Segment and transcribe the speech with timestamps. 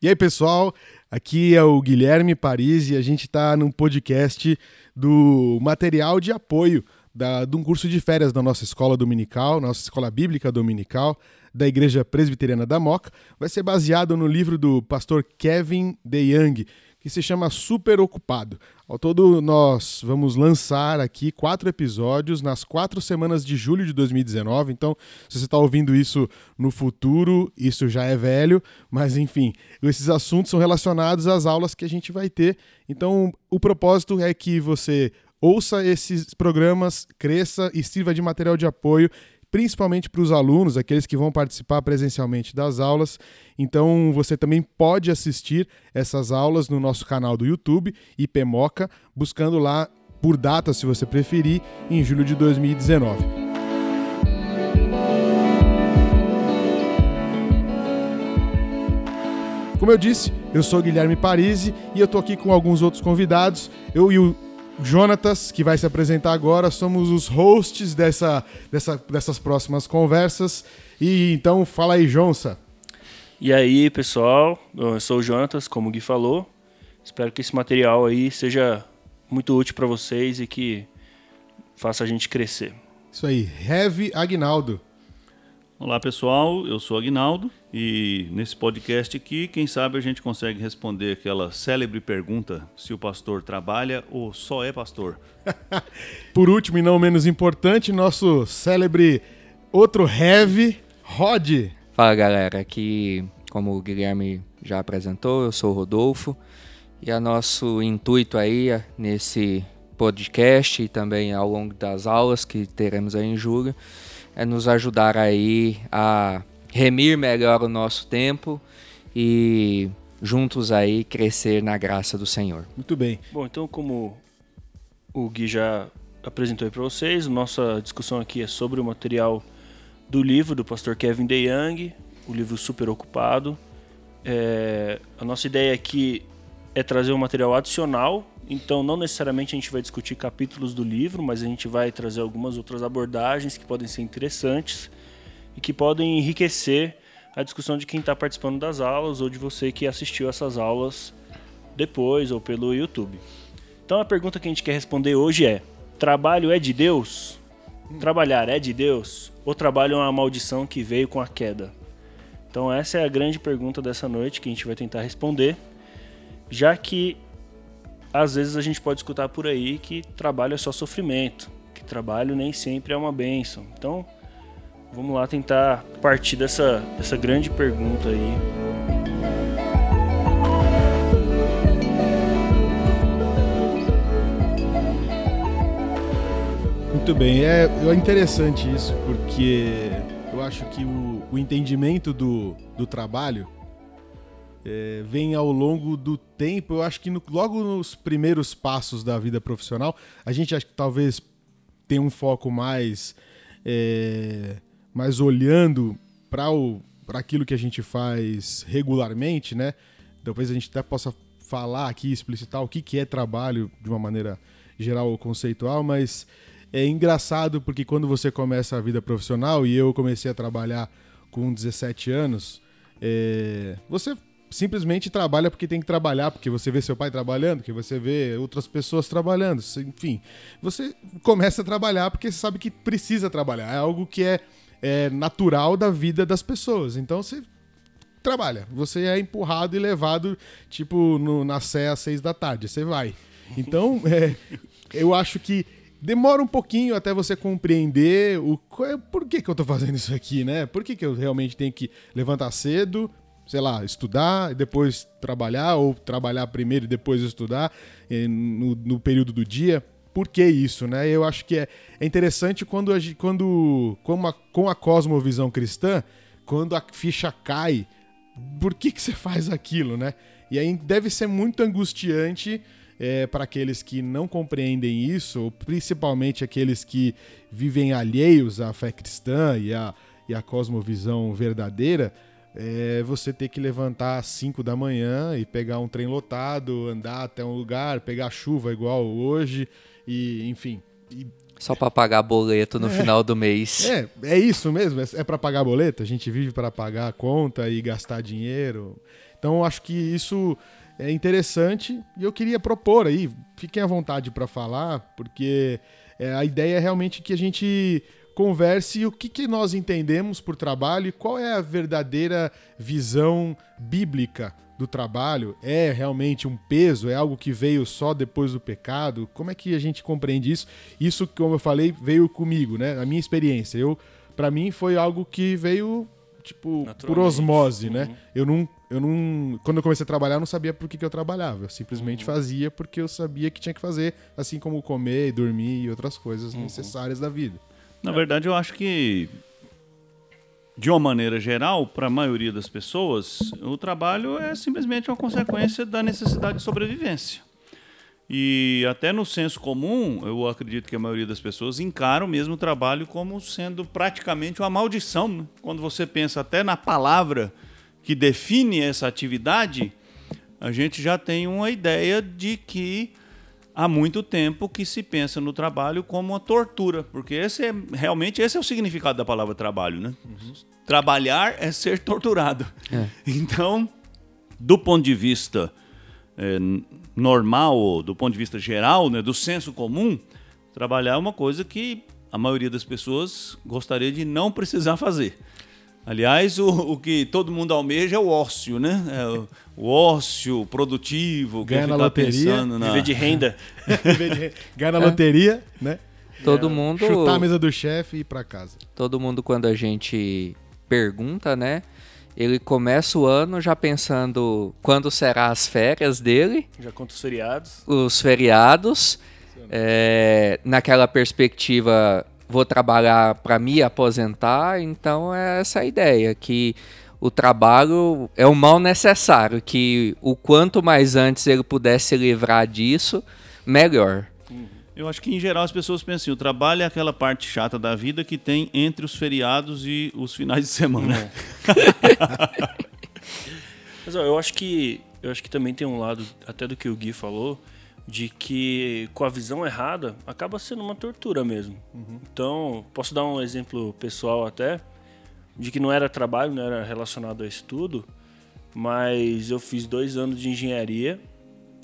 [0.00, 0.72] E aí, pessoal,
[1.10, 4.56] aqui é o Guilherme Paris e a gente está num podcast
[4.94, 9.80] do material de apoio da, de um curso de férias da nossa escola dominical, nossa
[9.80, 11.18] escola bíblica dominical,
[11.52, 13.10] da Igreja Presbiteriana da Moca.
[13.40, 16.64] Vai ser baseado no livro do pastor Kevin DeYoung,
[17.08, 18.60] que se chama Super Ocupado.
[18.86, 24.74] Ao todo, nós vamos lançar aqui quatro episódios nas quatro semanas de julho de 2019.
[24.74, 24.94] Então,
[25.26, 26.28] se você está ouvindo isso
[26.58, 31.82] no futuro, isso já é velho, mas enfim, esses assuntos são relacionados às aulas que
[31.82, 32.58] a gente vai ter.
[32.86, 38.66] Então, o propósito é que você ouça esses programas, cresça e sirva de material de
[38.66, 39.08] apoio
[39.50, 43.18] principalmente para os alunos, aqueles que vão participar presencialmente das aulas.
[43.58, 49.88] Então você também pode assistir essas aulas no nosso canal do YouTube, IPMoca, buscando lá
[50.20, 53.48] por data, se você preferir, em julho de 2019.
[59.78, 63.70] Como eu disse, eu sou Guilherme Parisi e eu estou aqui com alguns outros convidados.
[63.94, 64.34] Eu e o
[64.82, 70.64] Jonatas, que vai se apresentar agora, somos os hosts dessa, dessa, dessas próximas conversas.
[71.00, 72.58] E então, fala aí, Jonsa.
[73.40, 76.48] E aí, pessoal, eu sou o Jonatas, como o Gui falou.
[77.04, 78.84] Espero que esse material aí seja
[79.30, 80.86] muito útil para vocês e que
[81.76, 82.72] faça a gente crescer.
[83.10, 84.80] Isso aí, Heavy Agnaldo.
[85.78, 91.12] Olá pessoal, eu sou Agnaldo e nesse podcast aqui, quem sabe a gente consegue responder
[91.12, 95.20] aquela célebre pergunta se o pastor trabalha ou só é pastor.
[96.32, 99.20] Por último e não menos importante, nosso célebre
[99.70, 101.70] outro heavy, Rod.
[101.92, 106.36] Fala galera, aqui como o Guilherme já apresentou, eu sou o Rodolfo
[107.02, 109.64] e a nosso intuito aí nesse
[109.96, 113.74] podcast e também ao longo das aulas que teremos aí em julho
[114.34, 118.60] é nos ajudar aí a remir melhor o nosso tempo
[119.14, 122.66] e juntos aí crescer na graça do Senhor.
[122.76, 123.18] Muito bem.
[123.32, 124.16] Bom, então como
[125.12, 125.88] o Gui já
[126.22, 129.42] apresentou para vocês, nossa discussão aqui é sobre o material
[130.08, 131.92] do livro do pastor Kevin DeYoung,
[132.26, 133.56] o livro Super Ocupado.
[134.24, 136.22] É, a nossa ideia aqui
[136.74, 141.22] é trazer um material adicional então, não necessariamente a gente vai discutir capítulos do livro,
[141.22, 144.90] mas a gente vai trazer algumas outras abordagens que podem ser interessantes
[145.58, 146.96] e que podem enriquecer
[147.34, 151.12] a discussão de quem está participando das aulas ou de você que assistiu essas aulas
[151.74, 153.18] depois ou pelo YouTube.
[153.84, 155.60] Então, a pergunta que a gente quer responder hoje é:
[155.98, 157.40] trabalho é de Deus?
[157.98, 159.32] Trabalhar é de Deus?
[159.44, 161.74] Ou trabalho é uma maldição que veio com a queda?
[162.48, 165.56] Então, essa é a grande pergunta dessa noite que a gente vai tentar responder,
[166.48, 167.16] já que
[168.12, 172.36] às vezes a gente pode escutar por aí que trabalho é só sofrimento, que trabalho
[172.36, 173.66] nem sempre é uma benção.
[173.76, 174.06] Então,
[174.92, 178.58] vamos lá tentar partir dessa, dessa grande pergunta aí.
[186.94, 189.90] Muito bem, é, é interessante isso, porque
[190.32, 193.48] eu acho que o, o entendimento do, do trabalho
[194.64, 196.74] é, vem ao longo do tempo.
[196.74, 200.72] Eu acho que no, logo nos primeiros passos da vida profissional, a gente acho que
[200.74, 201.20] talvez
[201.86, 203.14] tenha um foco mais,
[203.64, 204.56] é,
[204.98, 205.96] mais olhando
[206.28, 209.72] para aquilo que a gente faz regularmente, né?
[210.24, 213.98] Talvez a gente até possa falar aqui, explicitar o que, que é trabalho de uma
[213.98, 214.36] maneira
[214.76, 216.26] geral ou conceitual, mas
[216.72, 220.90] é engraçado porque quando você começa a vida profissional, e eu comecei a trabalhar
[221.30, 222.60] com 17 anos,
[223.00, 224.16] é, você
[224.50, 228.36] simplesmente trabalha porque tem que trabalhar, porque você vê seu pai trabalhando, que você vê
[228.36, 230.20] outras pessoas trabalhando, enfim.
[230.60, 233.72] Você começa a trabalhar porque você sabe que precisa trabalhar.
[233.72, 234.40] É algo que é,
[234.82, 236.96] é natural da vida das pessoas.
[236.96, 237.42] Então você
[238.22, 238.66] trabalha.
[238.72, 240.36] Você é empurrado e levado,
[240.68, 242.68] tipo, no, na sé às seis da tarde.
[242.68, 243.14] Você vai.
[243.56, 244.36] Então, é,
[244.92, 245.64] eu acho que
[246.00, 248.56] demora um pouquinho até você compreender o
[249.10, 250.66] por que, que eu tô fazendo isso aqui, né?
[250.66, 253.10] Por que, que eu realmente tenho que levantar cedo,
[253.46, 257.72] sei lá, estudar e depois trabalhar, ou trabalhar primeiro e depois estudar
[258.28, 259.84] no, no período do dia.
[260.18, 261.08] Por que isso, né?
[261.08, 261.68] Eu acho que é,
[262.00, 266.02] é interessante quando, a, quando com, a, com a cosmovisão cristã,
[266.44, 267.86] quando a ficha cai,
[268.58, 270.14] por que, que você faz aquilo, né?
[270.50, 272.60] E aí deve ser muito angustiante
[272.98, 277.14] é, para aqueles que não compreendem isso, principalmente aqueles que
[277.48, 279.94] vivem alheios à fé cristã e à,
[280.28, 282.12] e à cosmovisão verdadeira,
[282.56, 287.22] é você ter que levantar às 5 da manhã e pegar um trem lotado, andar
[287.22, 289.68] até um lugar, pegar chuva igual hoje,
[290.08, 290.82] e enfim.
[291.10, 291.26] E...
[291.58, 293.84] Só para pagar boleto no é, final do mês.
[293.90, 296.02] É, é isso mesmo, é, é para pagar boleto.
[296.02, 298.96] A gente vive para pagar a conta e gastar dinheiro.
[299.38, 300.56] Então, acho que isso
[300.98, 305.78] é interessante e eu queria propor aí, fiquem à vontade para falar, porque
[306.18, 308.02] é, a ideia é realmente que a gente
[308.38, 314.54] converse o que, que nós entendemos por trabalho e qual é a verdadeira visão bíblica
[314.78, 315.56] do trabalho.
[315.60, 317.10] É realmente um peso?
[317.10, 319.28] É algo que veio só depois do pecado?
[319.34, 320.68] Como é que a gente compreende isso?
[321.00, 322.96] Isso, como eu falei, veio comigo, né?
[323.00, 323.76] A minha experiência.
[323.76, 323.98] Eu,
[324.36, 326.06] para mim, foi algo que veio
[326.40, 328.04] tipo por osmose, né?
[328.04, 328.08] uhum.
[328.08, 328.18] né?
[328.36, 331.04] Eu não, eu não, quando eu comecei a trabalhar, eu não sabia por que, que
[331.04, 331.64] eu trabalhava.
[331.64, 332.32] Eu simplesmente uhum.
[332.32, 336.54] fazia porque eu sabia que tinha que fazer, assim como comer, dormir e outras coisas
[336.54, 336.62] uhum.
[336.62, 337.58] necessárias da vida.
[338.02, 339.28] Na verdade, eu acho que,
[340.76, 345.84] de uma maneira geral, para a maioria das pessoas, o trabalho é simplesmente uma consequência
[345.84, 347.42] da necessidade de sobrevivência.
[348.30, 352.58] E até no senso comum, eu acredito que a maioria das pessoas encaram mesmo o
[352.58, 355.28] trabalho como sendo praticamente uma maldição.
[355.28, 355.46] Né?
[355.62, 357.52] Quando você pensa até na palavra
[358.02, 359.92] que define essa atividade,
[360.60, 363.12] a gente já tem uma ideia de que
[363.78, 368.42] há muito tempo que se pensa no trabalho como uma tortura, porque esse é realmente
[368.42, 370.14] esse é o significado da palavra trabalho, né?
[370.24, 370.52] Uhum.
[370.84, 372.66] Trabalhar é ser torturado.
[372.90, 373.06] É.
[373.24, 373.88] Então,
[374.58, 375.72] do ponto de vista
[376.36, 376.58] é,
[377.14, 380.18] normal, do ponto de vista geral, né, do senso comum,
[380.74, 382.02] trabalhar é uma coisa que
[382.32, 385.38] a maioria das pessoas gostaria de não precisar fazer.
[386.04, 389.04] Aliás, o, o que todo mundo almeja é o ócio, né?
[389.12, 392.86] É o, o ócio produtivo, ganha na loteria, na...
[392.86, 393.56] viver de renda.
[394.76, 395.04] ganha na é.
[395.04, 395.98] loteria, né?
[396.44, 396.70] Todo é.
[396.70, 398.76] mundo chutar a mesa do chefe e ir para casa.
[398.94, 400.56] Todo mundo quando a gente
[400.88, 401.82] pergunta, né?
[402.36, 406.68] Ele começa o ano já pensando quando será as férias dele.
[406.78, 407.82] Já conta os feriados.
[407.86, 409.18] Os feriados.
[409.70, 416.74] É, naquela perspectiva vou trabalhar para me aposentar, então é essa a ideia, que
[417.20, 422.66] o trabalho é um mal necessário, que o quanto mais antes ele pudesse se livrar
[422.66, 423.22] disso,
[423.66, 424.26] melhor.
[424.96, 427.78] Eu acho que em geral as pessoas pensam assim, o trabalho é aquela parte chata
[427.78, 431.16] da vida que tem entre os feriados e os finais de semana.
[431.16, 431.30] É.
[434.04, 436.88] Mas ó, eu acho que eu acho que também tem um lado até do que
[436.88, 437.60] o Gui falou,
[438.08, 441.76] de que com a visão errada acaba sendo uma tortura mesmo.
[441.92, 442.18] Uhum.
[442.32, 444.80] Então, posso dar um exemplo pessoal até,
[445.54, 448.08] de que não era trabalho, não era relacionado a estudo,
[448.74, 451.20] mas eu fiz dois anos de engenharia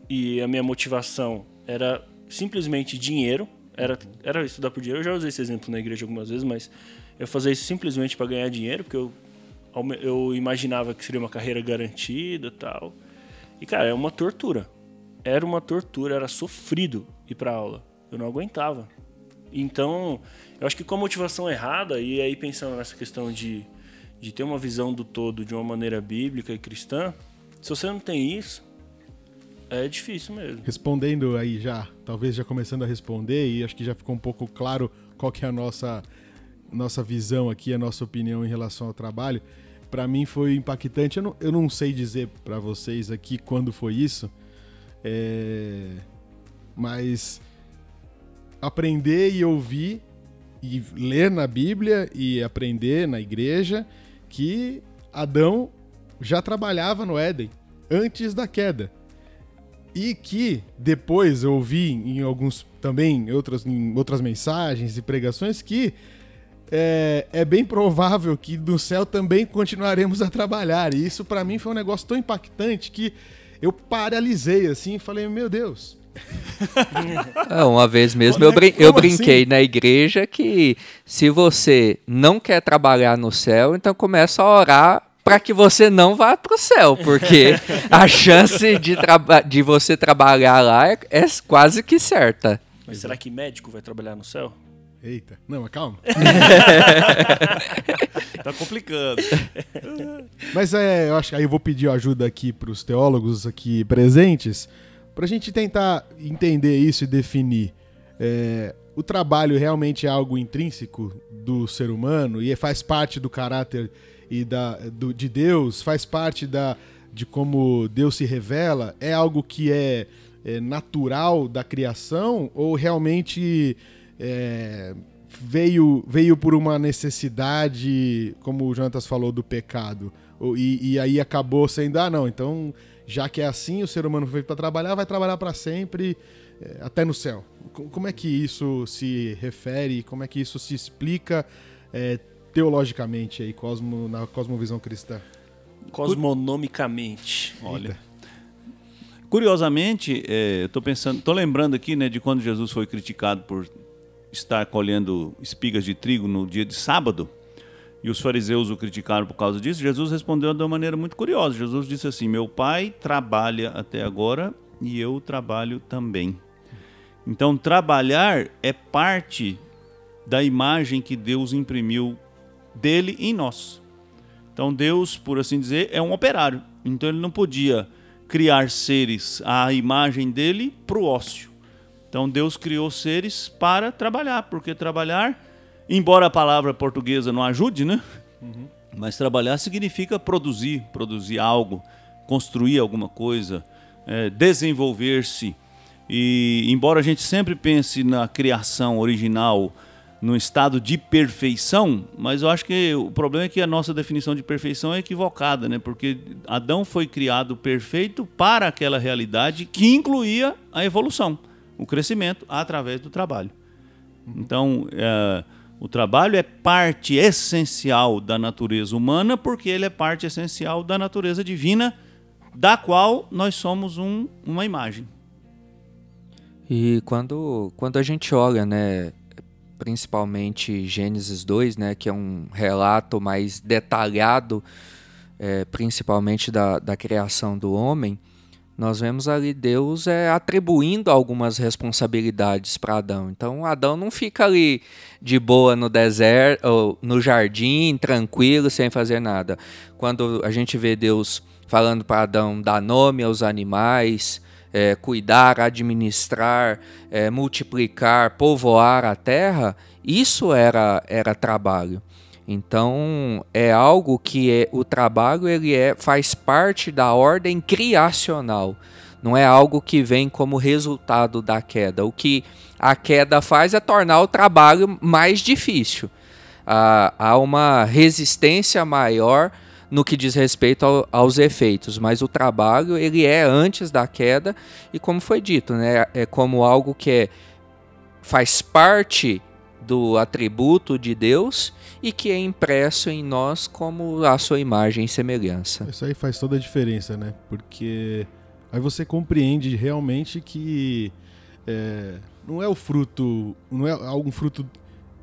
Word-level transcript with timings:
e 0.08 0.40
a 0.40 0.48
minha 0.48 0.62
motivação 0.62 1.44
era 1.66 2.02
simplesmente 2.26 2.96
dinheiro, 2.96 3.46
era, 3.76 3.98
era 4.22 4.42
estudar 4.46 4.70
por 4.70 4.80
dinheiro. 4.80 5.00
Eu 5.00 5.04
já 5.04 5.12
usei 5.12 5.28
esse 5.28 5.42
exemplo 5.42 5.70
na 5.70 5.78
igreja 5.78 6.06
algumas 6.06 6.30
vezes, 6.30 6.44
mas 6.44 6.70
eu 7.18 7.28
fazia 7.28 7.52
isso 7.52 7.64
simplesmente 7.64 8.16
para 8.16 8.24
ganhar 8.24 8.48
dinheiro, 8.48 8.82
porque 8.82 8.96
eu, 8.96 9.12
eu 10.00 10.34
imaginava 10.34 10.94
que 10.94 11.04
seria 11.04 11.20
uma 11.20 11.28
carreira 11.28 11.60
garantida 11.60 12.50
tal. 12.50 12.94
E, 13.60 13.66
cara, 13.66 13.90
é 13.90 13.92
uma 13.92 14.10
tortura 14.10 14.66
era 15.24 15.44
uma 15.44 15.60
tortura, 15.60 16.14
era 16.14 16.28
sofrido 16.28 17.06
ir 17.28 17.34
para 17.34 17.52
aula. 17.52 17.84
Eu 18.12 18.18
não 18.18 18.26
aguentava. 18.26 18.88
Então, 19.52 20.20
eu 20.60 20.66
acho 20.66 20.76
que 20.76 20.84
com 20.84 20.96
a 20.96 20.98
motivação 20.98 21.50
errada, 21.50 22.00
e 22.00 22.20
aí 22.20 22.36
pensando 22.36 22.76
nessa 22.76 22.94
questão 22.94 23.32
de, 23.32 23.64
de 24.20 24.32
ter 24.32 24.42
uma 24.42 24.58
visão 24.58 24.92
do 24.92 25.04
todo 25.04 25.44
de 25.44 25.54
uma 25.54 25.64
maneira 25.64 26.00
bíblica 26.00 26.52
e 26.52 26.58
cristã, 26.58 27.14
se 27.62 27.70
você 27.70 27.86
não 27.86 27.98
tem 27.98 28.36
isso, 28.36 28.62
é 29.70 29.88
difícil 29.88 30.34
mesmo. 30.34 30.62
Respondendo 30.64 31.36
aí 31.36 31.58
já, 31.58 31.88
talvez 32.04 32.34
já 32.34 32.44
começando 32.44 32.82
a 32.82 32.86
responder, 32.86 33.48
e 33.48 33.64
acho 33.64 33.74
que 33.74 33.84
já 33.84 33.94
ficou 33.94 34.14
um 34.14 34.18
pouco 34.18 34.46
claro 34.46 34.90
qual 35.16 35.32
que 35.32 35.44
é 35.44 35.48
a 35.48 35.52
nossa, 35.52 36.02
nossa 36.70 37.02
visão 37.02 37.48
aqui, 37.48 37.72
a 37.72 37.78
nossa 37.78 38.04
opinião 38.04 38.44
em 38.44 38.48
relação 38.48 38.88
ao 38.88 38.94
trabalho. 38.94 39.40
Para 39.90 40.08
mim 40.08 40.26
foi 40.26 40.56
impactante. 40.56 41.18
Eu 41.18 41.22
não, 41.22 41.36
eu 41.40 41.52
não 41.52 41.70
sei 41.70 41.92
dizer 41.92 42.28
para 42.44 42.58
vocês 42.58 43.10
aqui 43.10 43.38
quando 43.38 43.72
foi 43.72 43.94
isso, 43.94 44.28
é... 45.04 45.90
Mas 46.74 47.40
aprender 48.60 49.30
e 49.32 49.44
ouvir 49.44 50.02
e 50.62 50.82
ler 50.96 51.30
na 51.30 51.46
Bíblia 51.46 52.08
e 52.14 52.42
aprender 52.42 53.06
na 53.06 53.20
igreja 53.20 53.86
que 54.28 54.82
Adão 55.12 55.68
já 56.20 56.40
trabalhava 56.40 57.04
no 57.04 57.18
Éden 57.18 57.50
antes 57.90 58.32
da 58.32 58.48
queda. 58.48 58.90
E 59.94 60.14
que 60.14 60.64
depois 60.76 61.44
eu 61.44 61.52
ouvi 61.52 61.92
em 61.92 62.20
alguns 62.22 62.66
também 62.80 63.30
outras, 63.30 63.64
em 63.64 63.94
outras 63.96 64.20
mensagens 64.20 64.96
e 64.96 65.02
pregações 65.02 65.62
que 65.62 65.94
é, 66.72 67.26
é, 67.32 67.44
bem 67.44 67.64
provável 67.64 68.36
que 68.36 68.56
no 68.56 68.78
céu 68.78 69.06
também 69.06 69.46
continuaremos 69.46 70.22
a 70.22 70.30
trabalhar. 70.30 70.94
E 70.94 71.06
isso 71.06 71.24
para 71.24 71.44
mim 71.44 71.58
foi 71.58 71.72
um 71.72 71.74
negócio 71.74 72.06
tão 72.06 72.16
impactante 72.16 72.90
que 72.90 73.12
eu 73.64 73.72
paralisei 73.72 74.66
assim 74.66 74.96
e 74.96 74.98
falei, 74.98 75.26
meu 75.26 75.48
Deus. 75.48 75.96
É, 77.50 77.64
uma 77.64 77.88
vez 77.88 78.14
mesmo 78.14 78.44
eu, 78.44 78.52
brin 78.52 78.72
eu 78.78 78.92
brinquei 78.92 79.40
assim? 79.40 79.48
na 79.48 79.60
igreja 79.60 80.26
que 80.26 80.76
se 81.04 81.28
você 81.30 81.98
não 82.06 82.38
quer 82.38 82.60
trabalhar 82.60 83.16
no 83.16 83.32
céu, 83.32 83.74
então 83.74 83.94
começa 83.94 84.42
a 84.42 84.60
orar 84.60 85.02
para 85.24 85.40
que 85.40 85.52
você 85.52 85.88
não 85.88 86.14
vá 86.14 86.36
para 86.36 86.54
o 86.54 86.58
céu, 86.58 86.96
porque 86.96 87.54
a 87.90 88.06
chance 88.06 88.78
de, 88.78 88.96
de 89.46 89.62
você 89.62 89.96
trabalhar 89.96 90.60
lá 90.60 90.86
é, 90.88 90.98
é 91.10 91.24
quase 91.48 91.82
que 91.82 91.98
certa. 91.98 92.60
Mas 92.86 92.98
será 92.98 93.16
que 93.16 93.30
médico 93.30 93.70
vai 93.70 93.80
trabalhar 93.80 94.14
no 94.14 94.24
céu? 94.24 94.52
Eita, 95.04 95.38
não, 95.46 95.60
mas 95.60 95.70
calma. 95.70 95.98
tá 98.42 98.54
complicando. 98.54 99.20
Mas 100.54 100.72
é, 100.72 101.10
eu 101.10 101.16
acho 101.16 101.28
que 101.28 101.36
aí 101.36 101.42
eu 101.42 101.48
vou 101.48 101.60
pedir 101.60 101.90
ajuda 101.90 102.24
aqui 102.24 102.54
para 102.54 102.70
os 102.70 102.82
teólogos 102.82 103.46
aqui 103.46 103.84
presentes, 103.84 104.66
para 105.14 105.26
a 105.26 105.28
gente 105.28 105.52
tentar 105.52 106.08
entender 106.18 106.78
isso 106.78 107.04
e 107.04 107.06
definir. 107.06 107.74
É, 108.18 108.74
o 108.96 109.02
trabalho 109.02 109.58
realmente 109.58 110.06
é 110.06 110.08
algo 110.08 110.38
intrínseco 110.38 111.14
do 111.30 111.68
ser 111.68 111.90
humano 111.90 112.40
e 112.40 112.56
faz 112.56 112.82
parte 112.82 113.20
do 113.20 113.28
caráter 113.28 113.90
e 114.30 114.42
da, 114.42 114.78
do, 114.90 115.12
de 115.12 115.28
Deus, 115.28 115.82
faz 115.82 116.06
parte 116.06 116.46
da, 116.46 116.78
de 117.12 117.26
como 117.26 117.88
Deus 117.88 118.16
se 118.16 118.24
revela, 118.24 118.96
é 118.98 119.12
algo 119.12 119.42
que 119.42 119.70
é, 119.70 120.06
é 120.46 120.60
natural 120.60 121.46
da 121.46 121.62
criação 121.62 122.50
ou 122.54 122.74
realmente 122.74 123.76
é, 124.18 124.94
veio, 125.40 126.04
veio 126.06 126.36
por 126.36 126.54
uma 126.54 126.78
necessidade, 126.78 128.36
como 128.40 128.66
o 128.66 128.74
Jantas 128.74 129.06
falou, 129.06 129.32
do 129.32 129.42
pecado. 129.42 130.12
E, 130.56 130.92
e, 130.92 130.98
aí 130.98 131.20
acabou 131.20 131.66
sendo, 131.68 131.98
ah, 131.98 132.10
não, 132.10 132.28
então, 132.28 132.74
já 133.06 133.28
que 133.28 133.40
é 133.40 133.46
assim, 133.46 133.82
o 133.82 133.86
ser 133.86 134.04
humano 134.04 134.26
foi 134.26 134.42
para 134.42 134.56
trabalhar, 134.56 134.94
vai 134.94 135.06
trabalhar 135.06 135.36
para 135.36 135.54
sempre, 135.54 136.16
é, 136.60 136.78
até 136.82 137.04
no 137.04 137.14
céu. 137.14 137.44
Como 137.90 138.06
é 138.06 138.12
que 138.12 138.28
isso 138.28 138.86
se 138.86 139.36
refere, 139.40 140.02
como 140.02 140.22
é 140.22 140.28
que 140.28 140.40
isso 140.40 140.58
se 140.58 140.74
explica 140.74 141.46
é, 141.92 142.18
teologicamente 142.52 143.42
aí, 143.42 143.52
cosmo, 143.52 144.08
na 144.08 144.26
cosmovisão 144.26 144.78
cristã? 144.78 145.20
Cosmonomicamente. 145.90 147.54
Olha. 147.62 147.98
Curiosamente, 149.30 150.22
é, 150.28 150.68
eu 150.72 150.82
pensando, 150.82 151.18
estou 151.18 151.34
lembrando 151.34 151.74
aqui, 151.74 151.96
né, 151.96 152.08
de 152.08 152.20
quando 152.20 152.40
Jesus 152.40 152.70
foi 152.70 152.86
criticado 152.86 153.42
por 153.42 153.66
estar 154.34 154.66
colhendo 154.66 155.34
espigas 155.40 155.84
de 155.84 155.94
trigo 155.94 156.28
no 156.28 156.46
dia 156.46 156.64
de 156.64 156.74
sábado, 156.74 157.28
e 158.02 158.10
os 158.10 158.20
fariseus 158.20 158.68
o 158.68 158.76
criticaram 158.76 159.26
por 159.26 159.34
causa 159.34 159.58
disso. 159.58 159.80
Jesus 159.80 160.10
respondeu 160.10 160.52
de 160.52 160.62
uma 160.62 160.68
maneira 160.68 160.94
muito 160.94 161.16
curiosa. 161.16 161.56
Jesus 161.56 161.88
disse 161.88 162.06
assim: 162.06 162.28
Meu 162.28 162.46
pai 162.46 162.94
trabalha 163.00 163.70
até 163.70 164.02
agora 164.02 164.52
e 164.78 165.00
eu 165.00 165.22
trabalho 165.24 165.80
também. 165.80 166.38
Então, 167.26 167.56
trabalhar 167.56 168.48
é 168.62 168.74
parte 168.74 169.58
da 170.26 170.42
imagem 170.42 171.00
que 171.00 171.16
Deus 171.16 171.54
imprimiu 171.54 172.18
dele 172.74 173.16
em 173.18 173.32
nós. 173.32 173.80
Então, 174.52 174.72
Deus, 174.72 175.16
por 175.16 175.38
assim 175.38 175.58
dizer, 175.58 175.88
é 175.90 176.02
um 176.02 176.12
operário. 176.12 176.62
Então, 176.84 177.08
ele 177.08 177.18
não 177.18 177.30
podia 177.30 177.88
criar 178.28 178.68
seres 178.68 179.40
à 179.46 179.72
imagem 179.72 180.30
dele 180.30 180.74
para 180.86 180.98
o 180.98 181.04
ócio. 181.04 181.53
Então, 182.14 182.28
Deus 182.28 182.56
criou 182.56 182.92
seres 182.92 183.48
para 183.48 183.90
trabalhar, 183.90 184.44
porque 184.44 184.72
trabalhar, 184.72 185.36
embora 185.88 186.26
a 186.26 186.30
palavra 186.30 186.72
portuguesa 186.72 187.32
não 187.32 187.42
ajude, 187.42 187.84
né? 187.84 188.00
Uhum. 188.40 188.68
Mas 188.96 189.18
trabalhar 189.18 189.58
significa 189.58 190.16
produzir, 190.16 190.84
produzir 190.92 191.40
algo, 191.40 191.82
construir 192.28 192.78
alguma 192.78 193.08
coisa, 193.08 193.64
é, 194.06 194.30
desenvolver-se. 194.30 195.56
E 196.08 196.64
embora 196.68 197.00
a 197.00 197.02
gente 197.02 197.20
sempre 197.20 197.56
pense 197.56 198.04
na 198.04 198.28
criação 198.28 199.00
original 199.00 199.72
no 200.22 200.36
estado 200.36 200.80
de 200.80 200.96
perfeição, 200.96 202.04
mas 202.16 202.42
eu 202.42 202.48
acho 202.48 202.64
que 202.64 202.94
o 202.94 203.10
problema 203.10 203.46
é 203.46 203.48
que 203.48 203.60
a 203.60 203.66
nossa 203.66 203.92
definição 203.92 204.36
de 204.36 204.42
perfeição 204.44 204.94
é 204.94 205.00
equivocada, 205.00 205.68
né? 205.68 205.80
Porque 205.80 206.16
Adão 206.46 206.84
foi 206.84 207.08
criado 207.08 207.56
perfeito 207.56 208.24
para 208.24 208.68
aquela 208.68 209.00
realidade 209.00 209.64
que 209.64 209.92
incluía 209.92 210.54
a 210.72 210.84
evolução, 210.84 211.36
o 211.78 211.86
crescimento 211.86 212.44
através 212.48 213.00
do 213.00 213.10
trabalho. 213.10 213.50
Então, 214.36 214.86
é, 214.92 215.44
o 215.78 215.88
trabalho 215.88 216.36
é 216.36 216.42
parte 216.42 217.14
essencial 217.14 218.20
da 218.20 218.38
natureza 218.38 218.96
humana 218.96 219.36
porque 219.36 219.68
ele 219.68 219.84
é 219.84 219.90
parte 219.90 220.26
essencial 220.26 220.82
da 220.82 220.98
natureza 220.98 221.44
divina 221.44 221.94
da 222.54 222.76
qual 222.76 223.28
nós 223.30 223.54
somos 223.54 223.98
um, 223.98 224.28
uma 224.46 224.64
imagem. 224.64 225.08
E 226.70 227.02
quando, 227.04 227.72
quando 227.76 227.98
a 227.98 228.02
gente 228.02 228.34
olha, 228.34 228.64
né, 228.64 229.12
principalmente 229.78 230.86
Gênesis 230.86 231.44
2, 231.44 231.76
né, 231.76 231.94
que 231.94 232.08
é 232.08 232.12
um 232.12 232.46
relato 232.52 233.20
mais 233.20 233.60
detalhado, 233.60 234.62
é, 235.38 235.64
principalmente 235.64 236.50
da, 236.50 236.78
da 236.78 236.96
criação 236.96 237.58
do 237.58 237.72
homem, 237.72 238.18
nós 238.76 239.00
vemos 239.00 239.28
ali 239.28 239.54
Deus 239.54 240.06
é, 240.06 240.30
atribuindo 240.30 241.10
algumas 241.10 241.58
responsabilidades 241.58 242.76
para 242.76 242.96
Adão. 242.96 243.30
Então 243.30 243.64
Adão 243.64 243.96
não 243.96 244.10
fica 244.10 244.44
ali 244.44 244.82
de 245.22 245.38
boa 245.38 245.76
no 245.76 245.88
deserto, 245.88 246.98
no 247.00 247.20
jardim, 247.20 247.96
tranquilo, 247.96 248.68
sem 248.68 248.90
fazer 248.90 249.20
nada. 249.20 249.56
Quando 249.96 250.42
a 250.44 250.50
gente 250.50 250.76
vê 250.76 250.96
Deus 250.96 251.42
falando 251.68 252.04
para 252.04 252.22
Adão 252.22 252.60
dar 252.60 252.82
nome 252.82 253.22
aos 253.22 253.42
animais, 253.42 254.42
é, 254.72 254.96
cuidar, 254.96 255.60
administrar, 255.60 256.80
é, 257.10 257.30
multiplicar, 257.30 258.30
povoar 258.30 259.04
a 259.04 259.14
terra, 259.14 259.76
isso 260.04 260.52
era, 260.52 261.00
era 261.06 261.32
trabalho. 261.32 262.02
Então 262.46 263.44
é 263.52 263.72
algo 263.72 264.18
que 264.18 264.50
é, 264.50 264.68
o 264.70 264.84
trabalho 264.84 265.48
ele 265.48 265.74
é, 265.74 265.94
faz 265.96 266.34
parte 266.34 266.90
da 266.92 267.12
ordem 267.14 267.60
criacional. 267.60 268.76
Não 269.22 269.34
é 269.34 269.44
algo 269.44 269.80
que 269.80 270.02
vem 270.02 270.28
como 270.28 270.58
resultado 270.58 271.40
da 271.40 271.62
queda. 271.62 272.04
O 272.04 272.12
que 272.12 272.44
a 272.78 272.94
queda 272.94 273.40
faz 273.40 273.72
é 273.72 273.80
tornar 273.80 274.20
o 274.20 274.28
trabalho 274.28 274.98
mais 275.00 275.40
difícil. 275.40 276.10
Ah, 276.66 277.14
há 277.18 277.38
uma 277.38 277.84
resistência 277.84 278.84
maior 278.84 279.50
no 279.90 280.04
que 280.04 280.16
diz 280.16 280.34
respeito 280.34 280.84
ao, 280.84 281.08
aos 281.10 281.38
efeitos, 281.38 281.98
mas 281.98 282.20
o 282.20 282.28
trabalho 282.28 282.98
ele 282.98 283.24
é 283.24 283.42
antes 283.42 283.90
da 283.90 284.06
queda 284.06 284.54
e 284.92 284.98
como 284.98 285.20
foi 285.20 285.40
dito, 285.40 285.72
né, 285.74 286.06
é 286.12 286.26
como 286.26 286.64
algo 286.64 286.94
que 286.94 287.10
é, 287.10 287.28
faz 288.20 288.60
parte 288.60 289.40
do 289.80 290.18
atributo 290.18 290.98
de 290.98 291.14
Deus 291.14 291.72
e 292.04 292.12
que 292.12 292.30
é 292.30 292.36
impresso 292.36 293.08
em 293.08 293.24
nós 293.24 293.66
como 293.66 294.22
a 294.24 294.36
sua 294.36 294.60
imagem 294.60 295.06
e 295.06 295.08
semelhança. 295.08 295.86
Isso 295.88 296.04
aí 296.04 296.12
faz 296.12 296.38
toda 296.38 296.56
a 296.56 296.58
diferença, 296.58 297.16
né? 297.16 297.32
Porque 297.48 298.26
aí 298.70 298.78
você 298.78 299.06
compreende 299.06 299.74
realmente 299.74 300.38
que 300.38 301.10
é, 301.66 302.16
não 302.46 302.62
é 302.62 302.68
o 302.68 302.74
fruto, 302.74 303.56
não 303.70 303.88
é 303.88 303.92
algum 303.92 304.30
fruto 304.30 304.68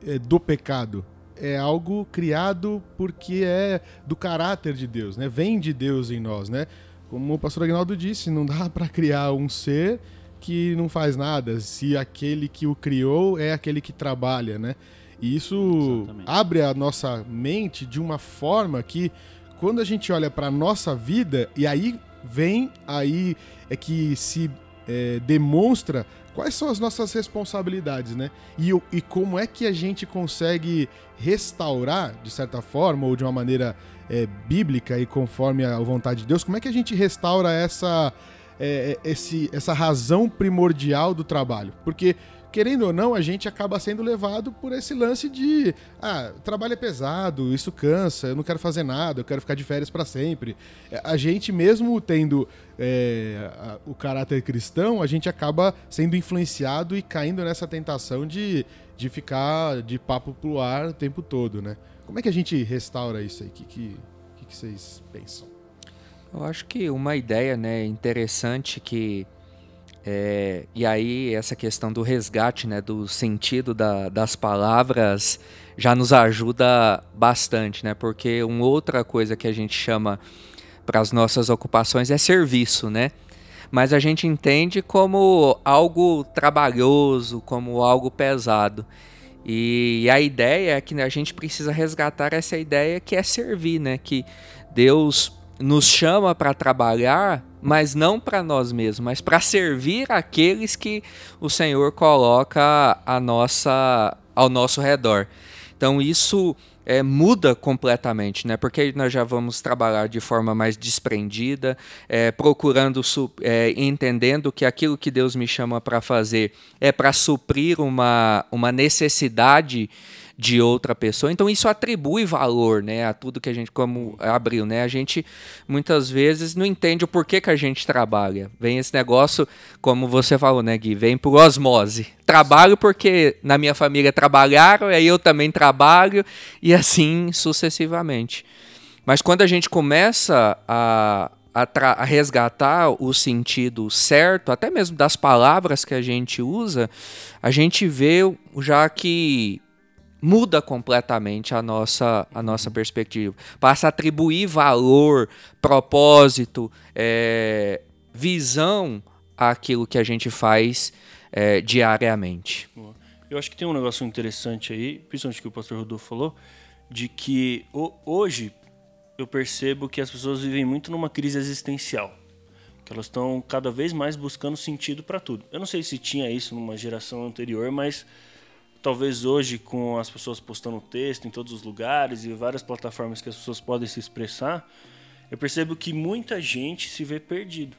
é, 0.03 0.17
do 0.17 0.39
pecado, 0.39 1.05
é 1.37 1.55
algo 1.55 2.03
criado 2.11 2.81
porque 2.97 3.43
é 3.45 3.79
do 4.07 4.15
caráter 4.15 4.73
de 4.73 4.87
Deus, 4.87 5.15
né? 5.15 5.29
Vem 5.29 5.59
de 5.59 5.73
Deus 5.73 6.09
em 6.09 6.19
nós, 6.19 6.49
né? 6.49 6.65
Como 7.11 7.35
o 7.35 7.37
pastor 7.37 7.61
Agnaldo 7.61 7.95
disse, 7.95 8.31
não 8.31 8.43
dá 8.43 8.67
para 8.71 8.89
criar 8.89 9.33
um 9.33 9.47
ser 9.47 9.99
que 10.39 10.75
não 10.75 10.89
faz 10.89 11.15
nada, 11.15 11.59
se 11.59 11.95
aquele 11.95 12.47
que 12.47 12.65
o 12.65 12.73
criou 12.73 13.37
é 13.37 13.53
aquele 13.53 13.79
que 13.81 13.93
trabalha, 13.93 14.57
né? 14.57 14.75
E 15.21 15.35
isso 15.35 16.03
Exatamente. 16.03 16.25
abre 16.27 16.61
a 16.61 16.73
nossa 16.73 17.23
mente 17.29 17.85
de 17.85 18.01
uma 18.01 18.17
forma 18.17 18.81
que 18.81 19.11
quando 19.59 19.79
a 19.79 19.83
gente 19.83 20.11
olha 20.11 20.29
para 20.29 20.49
nossa 20.49 20.95
vida 20.95 21.47
e 21.55 21.67
aí 21.67 21.99
vem 22.23 22.71
aí 22.87 23.37
é 23.69 23.75
que 23.75 24.15
se 24.15 24.49
é, 24.87 25.19
demonstra 25.19 26.05
quais 26.33 26.55
são 26.55 26.69
as 26.69 26.79
nossas 26.79 27.13
responsabilidades, 27.13 28.15
né? 28.15 28.31
E, 28.57 28.71
e 28.91 29.01
como 29.01 29.37
é 29.37 29.45
que 29.45 29.67
a 29.67 29.71
gente 29.71 30.05
consegue 30.05 30.89
restaurar, 31.17 32.15
de 32.23 32.31
certa 32.31 32.61
forma, 32.61 33.05
ou 33.05 33.15
de 33.15 33.23
uma 33.23 33.31
maneira 33.31 33.75
é, 34.09 34.27
bíblica 34.47 34.97
e 34.97 35.05
conforme 35.05 35.63
a 35.63 35.77
vontade 35.79 36.21
de 36.21 36.27
Deus, 36.27 36.43
como 36.43 36.57
é 36.57 36.59
que 36.59 36.67
a 36.67 36.73
gente 36.73 36.95
restaura 36.95 37.51
essa, 37.51 38.13
é, 38.59 38.97
é 39.03 39.09
esse, 39.09 39.49
essa 39.53 39.73
razão 39.73 40.29
primordial 40.29 41.13
do 41.13 41.23
trabalho? 41.23 41.73
Porque 41.83 42.15
querendo 42.51 42.87
ou 42.87 42.93
não, 42.93 43.15
a 43.15 43.21
gente 43.21 43.47
acaba 43.47 43.79
sendo 43.79 44.03
levado 44.03 44.51
por 44.51 44.73
esse 44.73 44.93
lance 44.93 45.29
de 45.29 45.73
ah, 46.01 46.31
trabalho 46.43 46.73
é 46.73 46.75
pesado, 46.75 47.53
isso 47.53 47.71
cansa, 47.71 48.27
eu 48.27 48.35
não 48.35 48.43
quero 48.43 48.59
fazer 48.59 48.83
nada, 48.83 49.21
eu 49.21 49.25
quero 49.25 49.41
ficar 49.41 49.55
de 49.55 49.63
férias 49.63 49.89
para 49.89 50.03
sempre. 50.03 50.55
É, 50.91 50.99
a 51.03 51.15
gente, 51.15 51.51
mesmo 51.51 51.99
tendo 52.01 52.47
é, 52.77 53.49
a, 53.57 53.77
o 53.85 53.95
caráter 53.95 54.41
cristão, 54.41 55.01
a 55.01 55.07
gente 55.07 55.29
acaba 55.29 55.73
sendo 55.89 56.15
influenciado 56.15 56.95
e 56.95 57.01
caindo 57.01 57.43
nessa 57.43 57.67
tentação 57.67 58.27
de, 58.27 58.65
de 58.97 59.09
ficar 59.09 59.81
de 59.81 59.97
papo 59.97 60.33
pro 60.33 60.59
ar 60.59 60.89
o 60.89 60.93
tempo 60.93 61.21
todo, 61.21 61.61
né? 61.61 61.77
Como 62.05 62.19
é 62.19 62.21
que 62.21 62.29
a 62.29 62.33
gente 62.33 62.61
restaura 62.63 63.21
isso 63.21 63.43
aí? 63.43 63.49
O 63.49 63.51
que, 63.51 63.63
que, 63.63 63.97
que, 64.35 64.45
que 64.45 64.55
vocês 64.55 65.01
pensam? 65.13 65.47
Eu 66.33 66.43
acho 66.43 66.65
que 66.65 66.89
uma 66.89 67.15
ideia 67.15 67.55
né, 67.55 67.85
interessante 67.85 68.79
que 68.79 69.25
é, 70.05 70.65
e 70.73 70.85
aí 70.85 71.33
essa 71.33 71.55
questão 71.55 71.93
do 71.93 72.01
resgate, 72.01 72.67
né, 72.67 72.81
do 72.81 73.07
sentido 73.07 73.73
da, 73.73 74.09
das 74.09 74.35
palavras 74.35 75.39
já 75.77 75.95
nos 75.95 76.11
ajuda 76.11 77.03
bastante, 77.13 77.83
né? 77.83 77.93
Porque 77.93 78.43
uma 78.43 78.65
outra 78.65 79.03
coisa 79.03 79.35
que 79.35 79.47
a 79.47 79.53
gente 79.53 79.73
chama 79.73 80.19
para 80.85 80.99
as 80.99 81.11
nossas 81.11 81.49
ocupações 81.49 82.11
é 82.11 82.17
serviço, 82.17 82.89
né? 82.89 83.11
Mas 83.69 83.93
a 83.93 83.99
gente 83.99 84.27
entende 84.27 84.81
como 84.81 85.59
algo 85.63 86.23
trabalhoso, 86.35 87.41
como 87.41 87.81
algo 87.81 88.11
pesado. 88.11 88.85
E 89.45 90.07
a 90.11 90.19
ideia 90.19 90.77
é 90.77 90.81
que 90.81 90.99
a 91.01 91.09
gente 91.09 91.33
precisa 91.33 91.71
resgatar 91.71 92.33
essa 92.33 92.57
ideia 92.57 92.99
que 92.99 93.15
é 93.15 93.23
servir, 93.23 93.79
né? 93.79 93.97
Que 93.97 94.25
Deus 94.73 95.31
nos 95.61 95.85
chama 95.85 96.33
para 96.33 96.53
trabalhar, 96.53 97.43
mas 97.61 97.93
não 97.95 98.19
para 98.19 98.41
nós 98.43 98.71
mesmos, 98.71 98.99
mas 98.99 99.21
para 99.21 99.39
servir 99.39 100.11
aqueles 100.11 100.75
que 100.75 101.03
o 101.39 101.49
Senhor 101.49 101.91
coloca 101.91 102.99
a 103.05 103.19
nossa, 103.19 104.17
ao 104.35 104.49
nosso 104.49 104.81
redor. 104.81 105.27
Então 105.77 106.01
isso 106.01 106.55
é, 106.85 107.01
muda 107.03 107.55
completamente, 107.55 108.47
né? 108.47 108.57
Porque 108.57 108.91
nós 108.95 109.13
já 109.13 109.23
vamos 109.23 109.61
trabalhar 109.61 110.07
de 110.07 110.19
forma 110.19 110.53
mais 110.53 110.75
desprendida, 110.75 111.77
é, 112.09 112.31
procurando, 112.31 113.01
é, 113.41 113.73
entendendo 113.77 114.51
que 114.51 114.65
aquilo 114.65 114.97
que 114.97 115.11
Deus 115.11 115.35
me 115.35 115.47
chama 115.47 115.79
para 115.79 116.01
fazer 116.01 116.51
é 116.79 116.91
para 116.91 117.13
suprir 117.13 117.79
uma, 117.79 118.45
uma 118.51 118.71
necessidade 118.71 119.89
de 120.41 120.59
outra 120.59 120.95
pessoa. 120.95 121.31
Então 121.31 121.47
isso 121.47 121.69
atribui 121.69 122.25
valor, 122.25 122.81
né, 122.81 123.05
a 123.05 123.13
tudo 123.13 123.39
que 123.39 123.47
a 123.47 123.53
gente 123.53 123.71
como 123.71 124.15
abriu, 124.17 124.65
né? 124.65 124.81
A 124.81 124.87
gente 124.87 125.23
muitas 125.67 126.09
vezes 126.09 126.55
não 126.55 126.65
entende 126.65 127.05
o 127.05 127.07
porquê 127.07 127.39
que 127.39 127.51
a 127.51 127.55
gente 127.55 127.85
trabalha. 127.85 128.49
Vem 128.59 128.79
esse 128.79 128.91
negócio, 128.91 129.47
como 129.79 130.07
você 130.07 130.39
falou, 130.39 130.63
né, 130.63 130.75
Gui, 130.79 130.95
vem 130.95 131.15
por 131.15 131.35
osmose. 131.35 132.07
Trabalho 132.25 132.75
porque 132.75 133.37
na 133.43 133.55
minha 133.55 133.75
família 133.75 134.11
trabalharam, 134.11 134.87
aí 134.87 135.05
eu 135.05 135.19
também 135.19 135.51
trabalho 135.51 136.25
e 136.59 136.73
assim 136.73 137.31
sucessivamente. 137.31 138.43
Mas 139.05 139.21
quando 139.21 139.43
a 139.43 139.47
gente 139.47 139.69
começa 139.69 140.57
a, 140.67 141.29
a, 141.53 141.67
a, 142.01 142.03
resgatar 142.03 142.89
o 142.89 143.13
sentido 143.13 143.91
certo, 143.91 144.51
até 144.51 144.71
mesmo 144.71 144.97
das 144.97 145.15
palavras 145.15 145.85
que 145.85 145.93
a 145.93 146.01
gente 146.01 146.41
usa, 146.41 146.89
a 147.43 147.51
gente 147.51 147.87
vê 147.87 148.21
já 148.57 148.89
que 148.89 149.61
muda 150.21 150.61
completamente 150.61 151.55
a 151.55 151.61
nossa, 151.61 152.27
a 152.33 152.43
nossa 152.43 152.69
perspectiva. 152.69 153.35
Passa 153.59 153.87
a 153.87 153.89
atribuir 153.89 154.45
valor, 154.45 155.27
propósito, 155.61 156.71
é, 156.93 157.81
visão 158.13 159.01
àquilo 159.35 159.87
que 159.87 159.97
a 159.97 160.03
gente 160.03 160.29
faz 160.29 160.93
é, 161.31 161.59
diariamente. 161.61 162.69
Eu 163.29 163.37
acho 163.37 163.49
que 163.49 163.55
tem 163.55 163.67
um 163.67 163.73
negócio 163.73 164.05
interessante 164.05 164.73
aí, 164.73 164.99
principalmente 164.99 165.41
que 165.41 165.47
o 165.47 165.51
pastor 165.51 165.79
Rodolfo 165.79 166.05
falou, 166.05 166.35
de 166.89 167.07
que 167.07 167.65
hoje 168.05 168.53
eu 169.17 169.25
percebo 169.25 169.87
que 169.87 170.01
as 170.01 170.11
pessoas 170.11 170.41
vivem 170.41 170.65
muito 170.65 170.91
numa 170.91 171.09
crise 171.09 171.37
existencial. 171.37 172.13
Que 172.83 172.91
elas 172.91 173.05
estão 173.05 173.41
cada 173.47 173.71
vez 173.71 173.93
mais 173.93 174.15
buscando 174.15 174.57
sentido 174.57 175.01
para 175.01 175.19
tudo. 175.19 175.45
Eu 175.51 175.59
não 175.59 175.65
sei 175.65 175.81
se 175.81 175.97
tinha 175.97 176.29
isso 176.29 176.53
numa 176.53 176.75
geração 176.75 177.25
anterior, 177.25 177.71
mas 177.71 178.05
talvez 178.81 179.25
hoje, 179.25 179.57
com 179.57 179.97
as 179.97 180.09
pessoas 180.09 180.39
postando 180.39 180.81
texto 180.81 181.27
em 181.27 181.31
todos 181.31 181.53
os 181.53 181.63
lugares 181.63 182.25
e 182.25 182.33
várias 182.33 182.63
plataformas 182.63 183.21
que 183.21 183.29
as 183.29 183.35
pessoas 183.35 183.59
podem 183.61 183.87
se 183.87 183.99
expressar, 183.99 184.67
eu 185.29 185.37
percebo 185.37 185.75
que 185.75 185.93
muita 185.93 186.41
gente 186.41 186.89
se 186.89 187.03
vê 187.03 187.19
perdido 187.19 187.77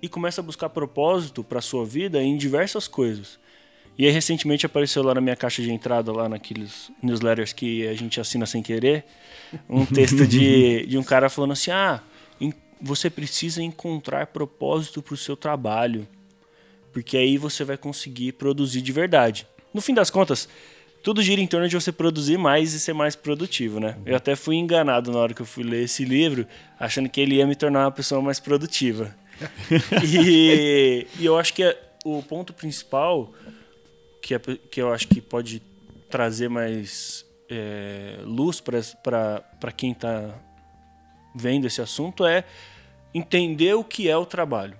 e 0.00 0.08
começa 0.08 0.40
a 0.40 0.44
buscar 0.44 0.68
propósito 0.68 1.42
para 1.42 1.60
sua 1.60 1.84
vida 1.86 2.22
em 2.22 2.36
diversas 2.36 2.86
coisas. 2.86 3.40
E 3.96 4.06
aí, 4.06 4.12
recentemente 4.12 4.64
apareceu 4.64 5.02
lá 5.02 5.14
na 5.14 5.20
minha 5.20 5.36
caixa 5.36 5.62
de 5.62 5.70
entrada, 5.70 6.12
lá 6.12 6.28
naqueles 6.28 6.90
newsletters 7.02 7.52
que 7.52 7.86
a 7.86 7.94
gente 7.94 8.20
assina 8.20 8.46
sem 8.46 8.62
querer, 8.62 9.04
um 9.68 9.84
texto 9.84 10.26
de, 10.26 10.86
de 10.88 10.96
um 10.96 11.02
cara 11.02 11.28
falando 11.28 11.52
assim: 11.52 11.70
ah, 11.70 12.00
você 12.80 13.10
precisa 13.10 13.62
encontrar 13.62 14.28
propósito 14.28 15.02
para 15.02 15.14
o 15.14 15.16
seu 15.16 15.36
trabalho, 15.36 16.08
porque 16.90 17.18
aí 17.18 17.36
você 17.36 17.64
vai 17.64 17.76
conseguir 17.76 18.32
produzir 18.32 18.80
de 18.80 18.92
verdade 18.92 19.46
no 19.72 19.80
fim 19.80 19.94
das 19.94 20.10
contas, 20.10 20.48
tudo 21.02 21.22
gira 21.22 21.40
em 21.40 21.46
torno 21.46 21.68
de 21.68 21.74
você 21.74 21.90
produzir 21.90 22.38
mais 22.38 22.72
e 22.72 22.80
ser 22.80 22.92
mais 22.92 23.16
produtivo, 23.16 23.80
né? 23.80 23.96
Eu 24.06 24.16
até 24.16 24.36
fui 24.36 24.56
enganado 24.56 25.10
na 25.10 25.18
hora 25.18 25.34
que 25.34 25.42
eu 25.42 25.46
fui 25.46 25.64
ler 25.64 25.82
esse 25.84 26.04
livro, 26.04 26.46
achando 26.78 27.08
que 27.08 27.20
ele 27.20 27.36
ia 27.36 27.46
me 27.46 27.56
tornar 27.56 27.86
uma 27.86 27.90
pessoa 27.90 28.22
mais 28.22 28.38
produtiva. 28.38 29.14
e, 30.06 31.06
e, 31.18 31.24
eu 31.24 31.36
acho 31.36 31.52
que 31.52 31.64
é, 31.64 31.76
o 32.04 32.22
ponto 32.22 32.52
principal 32.52 33.32
que, 34.20 34.34
é, 34.34 34.38
que 34.70 34.80
eu 34.80 34.92
acho 34.92 35.08
que 35.08 35.20
pode 35.20 35.60
trazer 36.08 36.48
mais 36.48 37.26
é, 37.50 38.18
luz 38.24 38.60
para 38.60 39.72
quem 39.76 39.90
está 39.90 40.38
vendo 41.34 41.66
esse 41.66 41.80
assunto 41.80 42.24
é 42.24 42.44
entender 43.12 43.74
o 43.74 43.82
que 43.82 44.08
é 44.08 44.16
o 44.16 44.24
trabalho. 44.24 44.76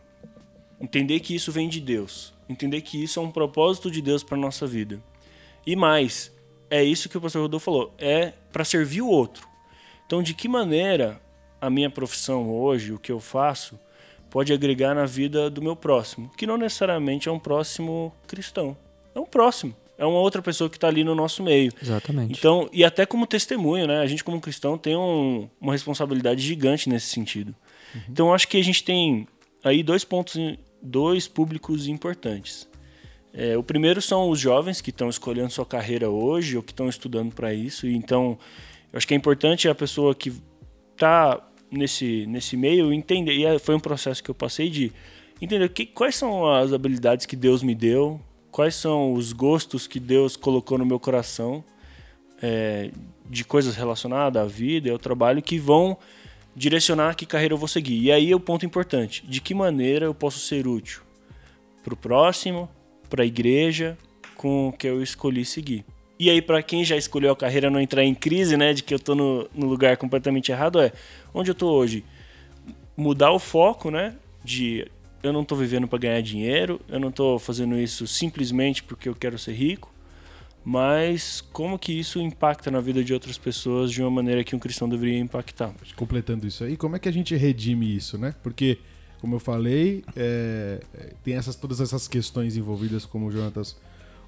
Entender 0.81 1.19
que 1.21 1.35
isso 1.35 1.51
vem 1.51 1.69
de 1.69 1.81
Deus 1.81 2.32
entender 2.53 2.81
que 2.83 3.03
isso 3.03 3.19
é 3.19 3.23
um 3.23 3.31
propósito 3.31 3.91
de 3.91 4.01
Deus 4.01 4.23
para 4.23 4.37
nossa 4.37 4.67
vida. 4.67 5.03
E 5.67 5.75
mais, 5.77 6.33
é 6.71 6.83
isso 6.83 7.09
que 7.09 7.19
o 7.19 7.21
pastor 7.21 7.43
Rodolfo 7.43 7.65
falou, 7.65 7.95
é 7.99 8.33
para 8.53 8.65
servir 8.65 9.03
o 9.03 9.09
outro. 9.09 9.47
Então, 10.07 10.23
de 10.23 10.35
que 10.35 10.49
maneira 10.49 11.21
a 11.61 11.71
minha 11.71 11.89
profissão 11.89 12.51
hoje, 12.51 12.93
o 12.93 12.99
que 12.99 13.13
eu 13.13 13.21
faço, 13.21 13.79
pode 14.31 14.53
agregar 14.53 14.95
na 14.95 15.07
vida 15.07 15.51
do 15.51 15.63
meu 15.63 15.77
próximo, 15.77 16.31
que 16.37 16.47
não 16.47 16.57
necessariamente 16.57 17.29
é 17.29 17.33
um 17.33 17.39
próximo 17.39 18.13
cristão, 18.27 18.77
é 19.15 19.21
um 19.21 19.27
próximo, 19.27 19.77
é 19.99 20.05
uma 20.07 20.19
outra 20.19 20.43
pessoa 20.43 20.69
que 20.69 20.77
está 20.77 20.89
ali 20.89 21.05
no 21.05 21.15
nosso 21.15 21.43
meio. 21.43 21.71
Exatamente. 21.81 22.39
Então, 22.39 22.69
e 22.73 22.85
até 22.85 23.07
como 23.07 23.27
testemunho, 23.27 23.87
né? 23.87 24.01
A 24.01 24.07
gente 24.07 24.25
como 24.25 24.41
cristão 24.41 24.77
tem 24.77 24.97
um, 24.97 25.49
uma 25.61 25.73
responsabilidade 25.73 26.41
gigante 26.41 26.89
nesse 26.89 27.07
sentido. 27.07 27.55
Uhum. 27.95 28.01
Então, 28.09 28.35
acho 28.35 28.49
que 28.49 28.57
a 28.57 28.65
gente 28.65 28.83
tem 28.83 29.29
aí 29.63 29.83
dois 29.83 30.03
pontos 30.03 30.35
dois 30.83 31.29
públicos 31.29 31.87
importantes. 31.87 32.69
É, 33.33 33.57
o 33.57 33.63
primeiro 33.63 34.03
são 34.03 34.29
os 34.29 34.39
jovens 34.39 34.81
que 34.81 34.91
estão 34.91 35.09
escolhendo 35.09 35.51
sua 35.51 35.65
carreira 35.65 36.11
hoje 36.11 36.57
ou 36.57 36.63
que 36.63 36.73
estão 36.73 36.89
estudando 36.89 37.35
para 37.35 37.55
isso. 37.55 37.87
Então, 37.87 38.39
eu 38.93 38.97
acho 38.97 39.09
que 39.09 39.15
é 39.15 39.17
importante 39.17 39.69
a 39.69 39.75
pessoa 39.75 40.15
que 40.15 40.33
está 40.93 41.43
nesse, 41.71 42.27
nesse 42.27 42.57
meio 42.57 42.93
entender. 42.93 43.33
E 43.33 43.47
é, 43.47 43.59
foi 43.59 43.75
um 43.75 43.81
processo 43.81 44.23
que 44.23 44.31
eu 44.31 44.35
passei 44.35 44.69
de 44.69 44.93
entender 45.41 45.69
que, 45.71 45.87
quais 45.87 46.15
são 46.15 46.47
as 46.47 46.73
habilidades 46.73 47.25
que 47.25 47.35
Deus 47.35 47.63
me 47.63 47.75
deu, 47.75 48.21
quais 48.51 48.75
são 48.75 49.15
os 49.15 49.33
gostos 49.33 49.87
que 49.87 49.99
Deus 49.99 50.37
colocou 50.37 50.77
no 50.77 50.85
meu 50.85 51.01
coração 51.01 51.65
é, 52.43 52.91
de 53.29 53.45
coisas 53.45 53.77
relacionadas 53.77 54.43
à 54.43 54.47
vida 54.47 54.89
e 54.89 54.91
ao 54.91 54.99
trabalho 54.99 55.41
que 55.41 55.59
vão 55.59 55.97
direcionar 56.55 57.15
que 57.15 57.27
carreira 57.27 57.55
eu 57.55 57.59
vou 57.59 57.69
seguir. 57.69 58.01
E 58.01 58.13
aí 58.13 58.31
é 58.31 58.37
o 58.37 58.41
ponto 58.41 58.67
importante: 58.67 59.25
de 59.27 59.41
que 59.41 59.55
maneira 59.55 60.07
eu 60.07 60.15
posso 60.15 60.39
ser 60.39 60.67
útil 60.67 61.03
para 61.83 61.95
o 61.95 61.97
próximo, 61.97 62.69
para 63.11 63.23
a 63.23 63.27
igreja, 63.27 63.99
com 64.37 64.69
o 64.69 64.73
que 64.73 64.87
eu 64.87 65.03
escolhi 65.03 65.45
seguir. 65.45 65.85
E 66.19 66.31
aí, 66.31 66.41
para 66.41 66.63
quem 66.63 66.85
já 66.85 66.97
escolheu 66.97 67.33
a 67.33 67.37
carreira 67.37 67.69
não 67.69 67.81
entrar 67.81 68.05
em 68.05 68.15
crise, 68.15 68.57
né, 68.57 68.73
de 68.73 68.83
que 68.83 68.95
eu 68.95 68.97
estou 68.97 69.15
no, 69.15 69.49
no, 69.53 69.67
lugar 69.67 69.97
completamente 69.97 70.53
errado, 70.53 70.81
é 70.81 70.93
onde 71.35 71.51
eu 71.51 71.53
estou 71.53 71.73
hoje. 71.73 72.05
Mudar 72.97 73.33
o 73.33 73.41
foco, 73.41 73.91
né, 73.91 74.15
de 74.45 74.87
eu 75.23 75.33
não 75.33 75.43
estou 75.43 75.59
vivendo 75.59 75.89
para 75.89 75.99
ganhar 75.99 76.21
dinheiro, 76.21 76.81
eu 76.89 77.01
não 77.01 77.09
estou 77.09 77.39
fazendo 77.39 77.77
isso 77.77 78.07
simplesmente 78.07 78.83
porque 78.83 79.09
eu 79.09 79.15
quero 79.15 79.39
ser 79.39 79.53
rico, 79.53 79.92
mas 80.65 81.41
como 81.41 81.79
que 81.79 81.93
isso 81.93 82.21
impacta 82.21 82.71
na 82.71 82.81
vida 82.81 83.03
de 83.03 83.13
outras 83.13 83.37
pessoas 83.37 83.91
de 83.91 84.01
uma 84.01 84.11
maneira 84.11 84.45
que 84.45 84.55
um 84.55 84.59
cristão 84.59 84.89
deveria 84.89 85.19
impactar. 85.19 85.73
Completando 85.97 86.47
isso 86.47 86.63
aí, 86.65 86.77
como 86.77 86.97
é 86.97 86.99
que 86.99 87.09
a 87.09 87.13
gente 87.13 87.35
redime 87.35 87.97
isso, 87.97 88.17
né? 88.17 88.35
Porque, 88.43 88.79
como 89.21 89.37
eu 89.37 89.41
falei, 89.41 90.05
é, 90.15 90.81
tem 91.25 91.35
essas, 91.35 91.57
todas 91.57 91.81
essas 91.81 92.07
questões 92.07 92.57
envolvidas, 92.57 93.05
como 93.05 93.27
o 93.27 93.31
Jonatas 93.31 93.77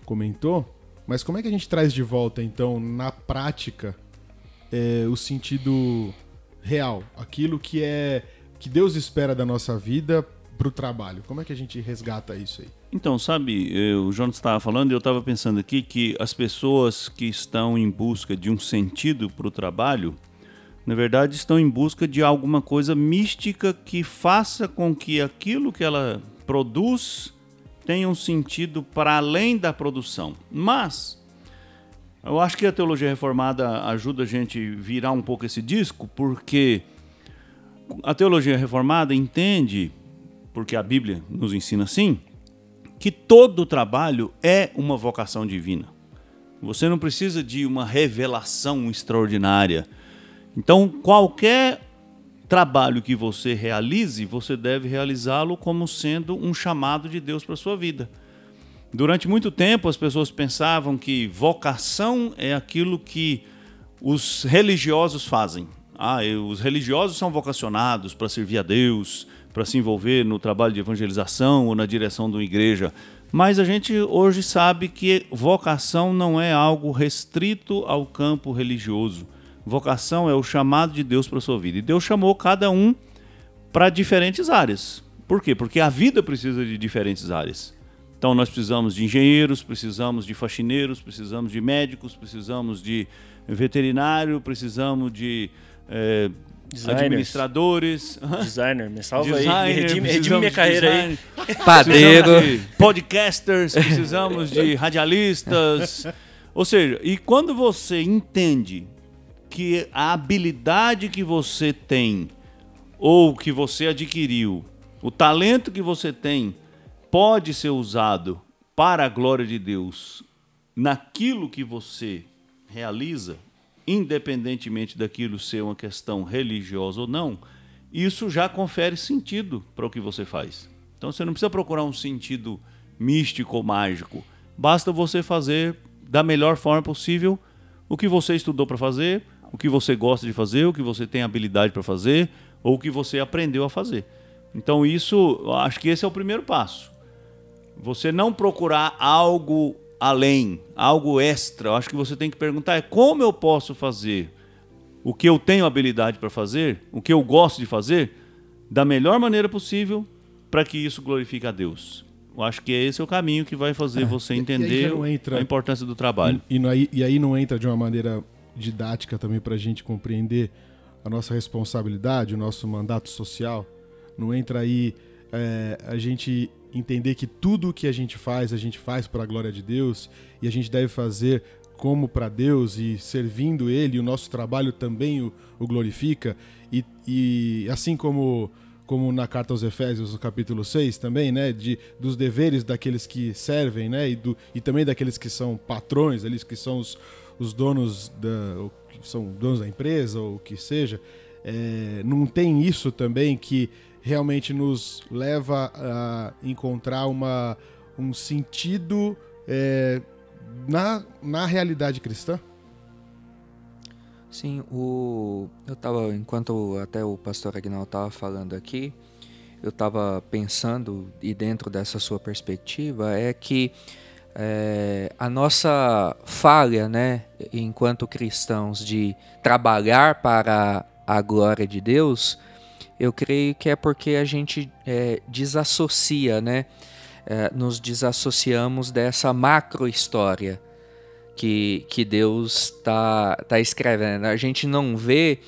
comentou, 0.04 0.74
mas 1.06 1.22
como 1.22 1.38
é 1.38 1.42
que 1.42 1.48
a 1.48 1.50
gente 1.50 1.68
traz 1.68 1.92
de 1.92 2.02
volta, 2.02 2.42
então, 2.42 2.80
na 2.80 3.12
prática, 3.12 3.94
é, 4.72 5.06
o 5.06 5.16
sentido 5.16 6.12
real, 6.62 7.04
aquilo 7.16 7.58
que 7.58 7.82
é 7.82 8.22
que 8.58 8.68
Deus 8.68 8.96
espera 8.96 9.34
da 9.34 9.44
nossa 9.44 9.78
vida 9.78 10.26
para 10.56 10.66
o 10.66 10.70
trabalho? 10.70 11.22
Como 11.26 11.40
é 11.40 11.44
que 11.44 11.52
a 11.52 11.56
gente 11.56 11.80
resgata 11.80 12.34
isso 12.34 12.62
aí? 12.62 12.68
Então, 12.94 13.18
sabe, 13.18 13.76
eu, 13.76 14.06
o 14.06 14.12
Jonas 14.12 14.36
estava 14.36 14.60
falando 14.60 14.92
e 14.92 14.94
eu 14.94 14.98
estava 14.98 15.20
pensando 15.20 15.58
aqui 15.58 15.82
que 15.82 16.14
as 16.20 16.32
pessoas 16.32 17.08
que 17.08 17.24
estão 17.24 17.76
em 17.76 17.90
busca 17.90 18.36
de 18.36 18.48
um 18.48 18.56
sentido 18.56 19.28
para 19.28 19.48
o 19.48 19.50
trabalho, 19.50 20.14
na 20.86 20.94
verdade, 20.94 21.34
estão 21.34 21.58
em 21.58 21.68
busca 21.68 22.06
de 22.06 22.22
alguma 22.22 22.62
coisa 22.62 22.94
mística 22.94 23.74
que 23.74 24.04
faça 24.04 24.68
com 24.68 24.94
que 24.94 25.20
aquilo 25.20 25.72
que 25.72 25.82
ela 25.82 26.22
produz 26.46 27.34
tenha 27.84 28.08
um 28.08 28.14
sentido 28.14 28.80
para 28.80 29.16
além 29.16 29.58
da 29.58 29.72
produção. 29.72 30.36
Mas 30.48 31.20
eu 32.22 32.38
acho 32.38 32.56
que 32.56 32.64
a 32.64 32.72
teologia 32.72 33.08
reformada 33.08 33.82
ajuda 33.86 34.22
a 34.22 34.26
gente 34.26 34.70
virar 34.70 35.10
um 35.10 35.20
pouco 35.20 35.44
esse 35.44 35.60
disco, 35.60 36.08
porque 36.14 36.82
a 38.04 38.14
teologia 38.14 38.56
reformada 38.56 39.12
entende, 39.12 39.90
porque 40.52 40.76
a 40.76 40.82
Bíblia 40.82 41.24
nos 41.28 41.52
ensina 41.52 41.82
assim, 41.82 42.20
que 43.04 43.10
todo 43.10 43.66
trabalho 43.66 44.32
é 44.42 44.70
uma 44.74 44.96
vocação 44.96 45.46
divina. 45.46 45.84
Você 46.62 46.88
não 46.88 46.98
precisa 46.98 47.44
de 47.44 47.66
uma 47.66 47.84
revelação 47.84 48.90
extraordinária. 48.90 49.86
Então, 50.56 50.88
qualquer 50.88 51.82
trabalho 52.48 53.02
que 53.02 53.14
você 53.14 53.52
realize, 53.52 54.24
você 54.24 54.56
deve 54.56 54.88
realizá-lo 54.88 55.54
como 55.54 55.86
sendo 55.86 56.34
um 56.34 56.54
chamado 56.54 57.06
de 57.06 57.20
Deus 57.20 57.44
para 57.44 57.52
a 57.52 57.58
sua 57.58 57.76
vida. 57.76 58.08
Durante 58.90 59.28
muito 59.28 59.50
tempo, 59.50 59.86
as 59.86 59.98
pessoas 59.98 60.30
pensavam 60.30 60.96
que 60.96 61.26
vocação 61.26 62.32
é 62.38 62.54
aquilo 62.54 62.98
que 62.98 63.44
os 64.00 64.44
religiosos 64.44 65.26
fazem. 65.26 65.68
Ah, 65.94 66.20
os 66.48 66.58
religiosos 66.58 67.18
são 67.18 67.30
vocacionados 67.30 68.14
para 68.14 68.30
servir 68.30 68.56
a 68.56 68.62
Deus, 68.62 69.26
para 69.54 69.64
se 69.64 69.78
envolver 69.78 70.24
no 70.24 70.36
trabalho 70.36 70.74
de 70.74 70.80
evangelização 70.80 71.68
ou 71.68 71.76
na 71.76 71.86
direção 71.86 72.28
de 72.28 72.36
uma 72.36 72.42
igreja. 72.42 72.92
Mas 73.30 73.60
a 73.60 73.64
gente 73.64 73.96
hoje 73.96 74.42
sabe 74.42 74.88
que 74.88 75.26
vocação 75.30 76.12
não 76.12 76.40
é 76.40 76.52
algo 76.52 76.90
restrito 76.90 77.84
ao 77.86 78.04
campo 78.04 78.50
religioso. 78.50 79.28
Vocação 79.64 80.28
é 80.28 80.34
o 80.34 80.42
chamado 80.42 80.92
de 80.92 81.04
Deus 81.04 81.28
para 81.28 81.38
a 81.38 81.40
sua 81.40 81.56
vida. 81.58 81.78
E 81.78 81.82
Deus 81.82 82.02
chamou 82.02 82.34
cada 82.34 82.68
um 82.68 82.96
para 83.72 83.88
diferentes 83.90 84.50
áreas. 84.50 85.04
Por 85.26 85.40
quê? 85.40 85.54
Porque 85.54 85.78
a 85.78 85.88
vida 85.88 86.20
precisa 86.20 86.64
de 86.64 86.76
diferentes 86.76 87.30
áreas. 87.30 87.72
Então 88.18 88.34
nós 88.34 88.48
precisamos 88.48 88.94
de 88.94 89.04
engenheiros, 89.04 89.62
precisamos 89.62 90.26
de 90.26 90.34
faxineiros, 90.34 91.00
precisamos 91.00 91.52
de 91.52 91.60
médicos, 91.60 92.16
precisamos 92.16 92.82
de 92.82 93.06
veterinário, 93.46 94.40
precisamos 94.40 95.12
de 95.12 95.48
é, 95.88 96.28
Designers. 96.68 97.02
administradores. 97.02 98.18
Designer, 98.42 98.90
me 98.90 99.02
salva 99.02 99.36
Designer, 99.36 99.54
aí. 99.54 99.74
Me 99.74 99.80
redime, 99.80 100.08
redime 100.08 100.38
minha 100.38 100.50
carreira 100.50 100.92
aí. 100.92 101.18
Padeiro. 101.64 102.60
podcasters, 102.78 103.74
precisamos 103.74 104.50
de 104.50 104.74
radialistas. 104.74 106.06
Ou 106.54 106.64
seja, 106.64 107.00
e 107.02 107.16
quando 107.16 107.54
você 107.54 108.00
entende 108.00 108.86
que 109.50 109.88
a 109.92 110.12
habilidade 110.12 111.08
que 111.08 111.22
você 111.22 111.72
tem 111.72 112.28
ou 112.98 113.36
que 113.36 113.52
você 113.52 113.88
adquiriu, 113.88 114.64
o 115.02 115.10
talento 115.10 115.70
que 115.70 115.82
você 115.82 116.12
tem, 116.12 116.56
pode 117.10 117.52
ser 117.52 117.68
usado 117.68 118.40
para 118.74 119.04
a 119.04 119.08
glória 119.08 119.46
de 119.46 119.58
Deus 119.58 120.24
naquilo 120.74 121.48
que 121.48 121.62
você 121.62 122.24
realiza, 122.66 123.36
independentemente 123.86 124.96
daquilo 124.96 125.38
ser 125.38 125.62
uma 125.62 125.74
questão 125.74 126.22
religiosa 126.22 127.02
ou 127.02 127.06
não, 127.06 127.38
isso 127.92 128.28
já 128.28 128.48
confere 128.48 128.96
sentido 128.96 129.64
para 129.74 129.86
o 129.86 129.90
que 129.90 130.00
você 130.00 130.24
faz. 130.24 130.68
Então 130.98 131.12
você 131.12 131.24
não 131.24 131.32
precisa 131.32 131.50
procurar 131.50 131.84
um 131.84 131.92
sentido 131.92 132.58
místico 132.98 133.56
ou 133.56 133.62
mágico. 133.62 134.24
Basta 134.56 134.90
você 134.90 135.22
fazer 135.22 135.76
da 136.08 136.22
melhor 136.22 136.56
forma 136.56 136.82
possível 136.82 137.38
o 137.88 137.96
que 137.96 138.08
você 138.08 138.34
estudou 138.34 138.66
para 138.66 138.78
fazer, 138.78 139.22
o 139.52 139.58
que 139.58 139.68
você 139.68 139.94
gosta 139.94 140.26
de 140.26 140.32
fazer, 140.32 140.64
o 140.64 140.72
que 140.72 140.82
você 140.82 141.06
tem 141.06 141.22
habilidade 141.22 141.72
para 141.72 141.82
fazer, 141.82 142.30
ou 142.62 142.74
o 142.74 142.78
que 142.78 142.90
você 142.90 143.18
aprendeu 143.18 143.64
a 143.64 143.70
fazer. 143.70 144.04
Então 144.54 144.86
isso, 144.86 145.44
acho 145.52 145.78
que 145.78 145.88
esse 145.88 146.04
é 146.04 146.08
o 146.08 146.10
primeiro 146.10 146.42
passo. 146.42 146.90
Você 147.76 148.10
não 148.10 148.32
procurar 148.32 148.96
algo 148.98 149.76
além, 150.04 150.60
algo 150.76 151.18
extra. 151.18 151.70
Eu 151.70 151.76
acho 151.76 151.88
que 151.88 151.96
você 151.96 152.14
tem 152.14 152.30
que 152.30 152.36
perguntar 152.36 152.74
é 152.74 152.82
como 152.82 153.22
eu 153.22 153.32
posso 153.32 153.74
fazer 153.74 154.30
o 155.02 155.14
que 155.14 155.26
eu 155.26 155.38
tenho 155.38 155.64
habilidade 155.64 156.18
para 156.18 156.28
fazer, 156.28 156.82
o 156.92 157.00
que 157.00 157.10
eu 157.10 157.22
gosto 157.22 157.58
de 157.58 157.64
fazer, 157.64 158.12
da 158.70 158.84
melhor 158.84 159.18
maneira 159.18 159.48
possível 159.48 160.06
para 160.50 160.62
que 160.62 160.76
isso 160.76 161.00
glorifique 161.00 161.46
a 161.46 161.50
Deus. 161.50 162.04
Eu 162.36 162.42
acho 162.42 162.60
que 162.60 162.70
esse 162.70 163.00
é 163.00 163.04
o 163.04 163.06
caminho 163.06 163.46
que 163.46 163.56
vai 163.56 163.72
fazer 163.72 164.02
é, 164.02 164.04
você 164.04 164.34
entender 164.34 164.92
entra, 165.08 165.38
a 165.38 165.40
importância 165.40 165.86
do 165.86 165.94
trabalho. 165.94 166.38
E, 166.50 166.58
e, 166.58 166.68
aí, 166.68 166.88
e 166.92 167.02
aí 167.02 167.18
não 167.18 167.36
entra 167.36 167.58
de 167.58 167.66
uma 167.66 167.76
maneira 167.76 168.22
didática 168.54 169.18
também 169.18 169.40
para 169.40 169.54
a 169.54 169.58
gente 169.58 169.82
compreender 169.82 170.50
a 171.02 171.08
nossa 171.08 171.32
responsabilidade, 171.32 172.34
o 172.34 172.36
nosso 172.38 172.68
mandato 172.68 173.08
social. 173.08 173.64
Não 174.18 174.34
entra 174.34 174.58
aí 174.58 174.94
é, 175.32 175.78
a 175.86 175.96
gente 175.96 176.50
entender 176.74 177.14
que 177.14 177.26
tudo 177.26 177.70
o 177.70 177.72
que 177.72 177.86
a 177.86 177.92
gente 177.92 178.18
faz, 178.18 178.52
a 178.52 178.56
gente 178.56 178.78
faz 178.78 179.06
para 179.06 179.22
a 179.22 179.26
glória 179.26 179.52
de 179.52 179.62
Deus 179.62 180.10
e 180.42 180.48
a 180.48 180.50
gente 180.50 180.70
deve 180.70 180.88
fazer 180.88 181.42
como 181.76 182.08
para 182.08 182.28
Deus 182.28 182.78
e 182.78 182.98
servindo 182.98 183.68
Ele, 183.68 183.98
o 183.98 184.02
nosso 184.02 184.30
trabalho 184.30 184.72
também 184.72 185.22
o, 185.22 185.32
o 185.58 185.66
glorifica. 185.66 186.36
E, 186.72 186.84
e, 187.06 187.68
assim 187.70 187.96
como, 187.96 188.50
como 188.86 189.12
na 189.12 189.26
carta 189.26 189.52
aos 189.52 189.62
Efésios, 189.62 190.12
no 190.12 190.18
capítulo 190.18 190.64
6, 190.64 190.98
também, 190.98 191.32
né, 191.32 191.52
de, 191.52 191.78
dos 191.98 192.16
deveres 192.16 192.64
daqueles 192.64 193.06
que 193.06 193.34
servem, 193.34 193.88
né, 193.88 194.10
e, 194.10 194.16
do, 194.16 194.36
e 194.54 194.60
também 194.60 194.84
daqueles 194.84 195.18
que 195.18 195.28
são 195.28 195.56
patrões, 195.56 196.24
eles 196.24 196.44
que 196.44 196.56
são 196.56 196.78
os, 196.78 196.98
os 197.38 197.52
donos 197.52 198.08
da, 198.20 198.68
são 199.02 199.32
donos 199.32 199.60
da 199.60 199.68
empresa 199.68 200.20
ou 200.20 200.36
o 200.36 200.38
que 200.38 200.56
seja, 200.56 201.00
é, 201.44 202.02
não 202.04 202.26
tem 202.26 202.62
isso 202.62 202.90
também 202.90 203.36
que 203.36 203.68
realmente 204.04 204.52
nos 204.52 205.02
leva 205.10 205.72
a 205.74 206.34
encontrar 206.42 207.06
uma, 207.06 207.56
um 207.98 208.12
sentido 208.12 209.16
é, 209.48 210.02
na, 210.68 211.02
na 211.22 211.46
realidade 211.46 212.00
cristã? 212.00 212.38
Sim, 214.30 214.62
o, 214.70 215.48
eu 215.66 215.72
estava, 215.72 216.14
enquanto 216.14 216.78
até 216.82 217.02
o 217.02 217.16
pastor 217.16 217.56
Agnaldo 217.56 217.84
estava 217.84 218.10
falando 218.10 218.54
aqui, 218.54 218.92
eu 219.62 219.70
estava 219.70 220.22
pensando, 220.30 221.10
e 221.22 221.32
dentro 221.32 221.70
dessa 221.70 221.98
sua 221.98 222.20
perspectiva, 222.20 223.18
é 223.18 223.32
que 223.32 223.72
é, 224.34 225.10
a 225.18 225.30
nossa 225.30 226.14
falha, 226.26 226.90
né, 226.90 227.24
enquanto 227.50 228.06
cristãos, 228.06 228.84
de 228.84 229.16
trabalhar 229.42 230.20
para 230.20 230.84
a 231.06 231.22
glória 231.22 231.66
de 231.66 231.80
Deus, 231.80 232.38
eu 232.98 233.12
creio 233.12 233.54
que 233.54 233.68
é 233.68 233.76
porque 233.76 234.10
a 234.10 234.24
gente 234.24 234.70
é, 234.86 235.20
desassocia, 235.28 236.40
né? 236.40 236.66
É, 237.26 237.50
nos 237.54 237.80
desassociamos 237.80 238.90
dessa 238.90 239.32
macro 239.32 239.88
história 239.88 240.60
que, 241.34 241.86
que 241.88 242.04
Deus 242.04 242.74
está 242.76 243.36
tá 243.48 243.58
escrevendo. 243.58 244.26
A 244.26 244.36
gente 244.36 244.66
não 244.66 244.96
vê 244.96 245.40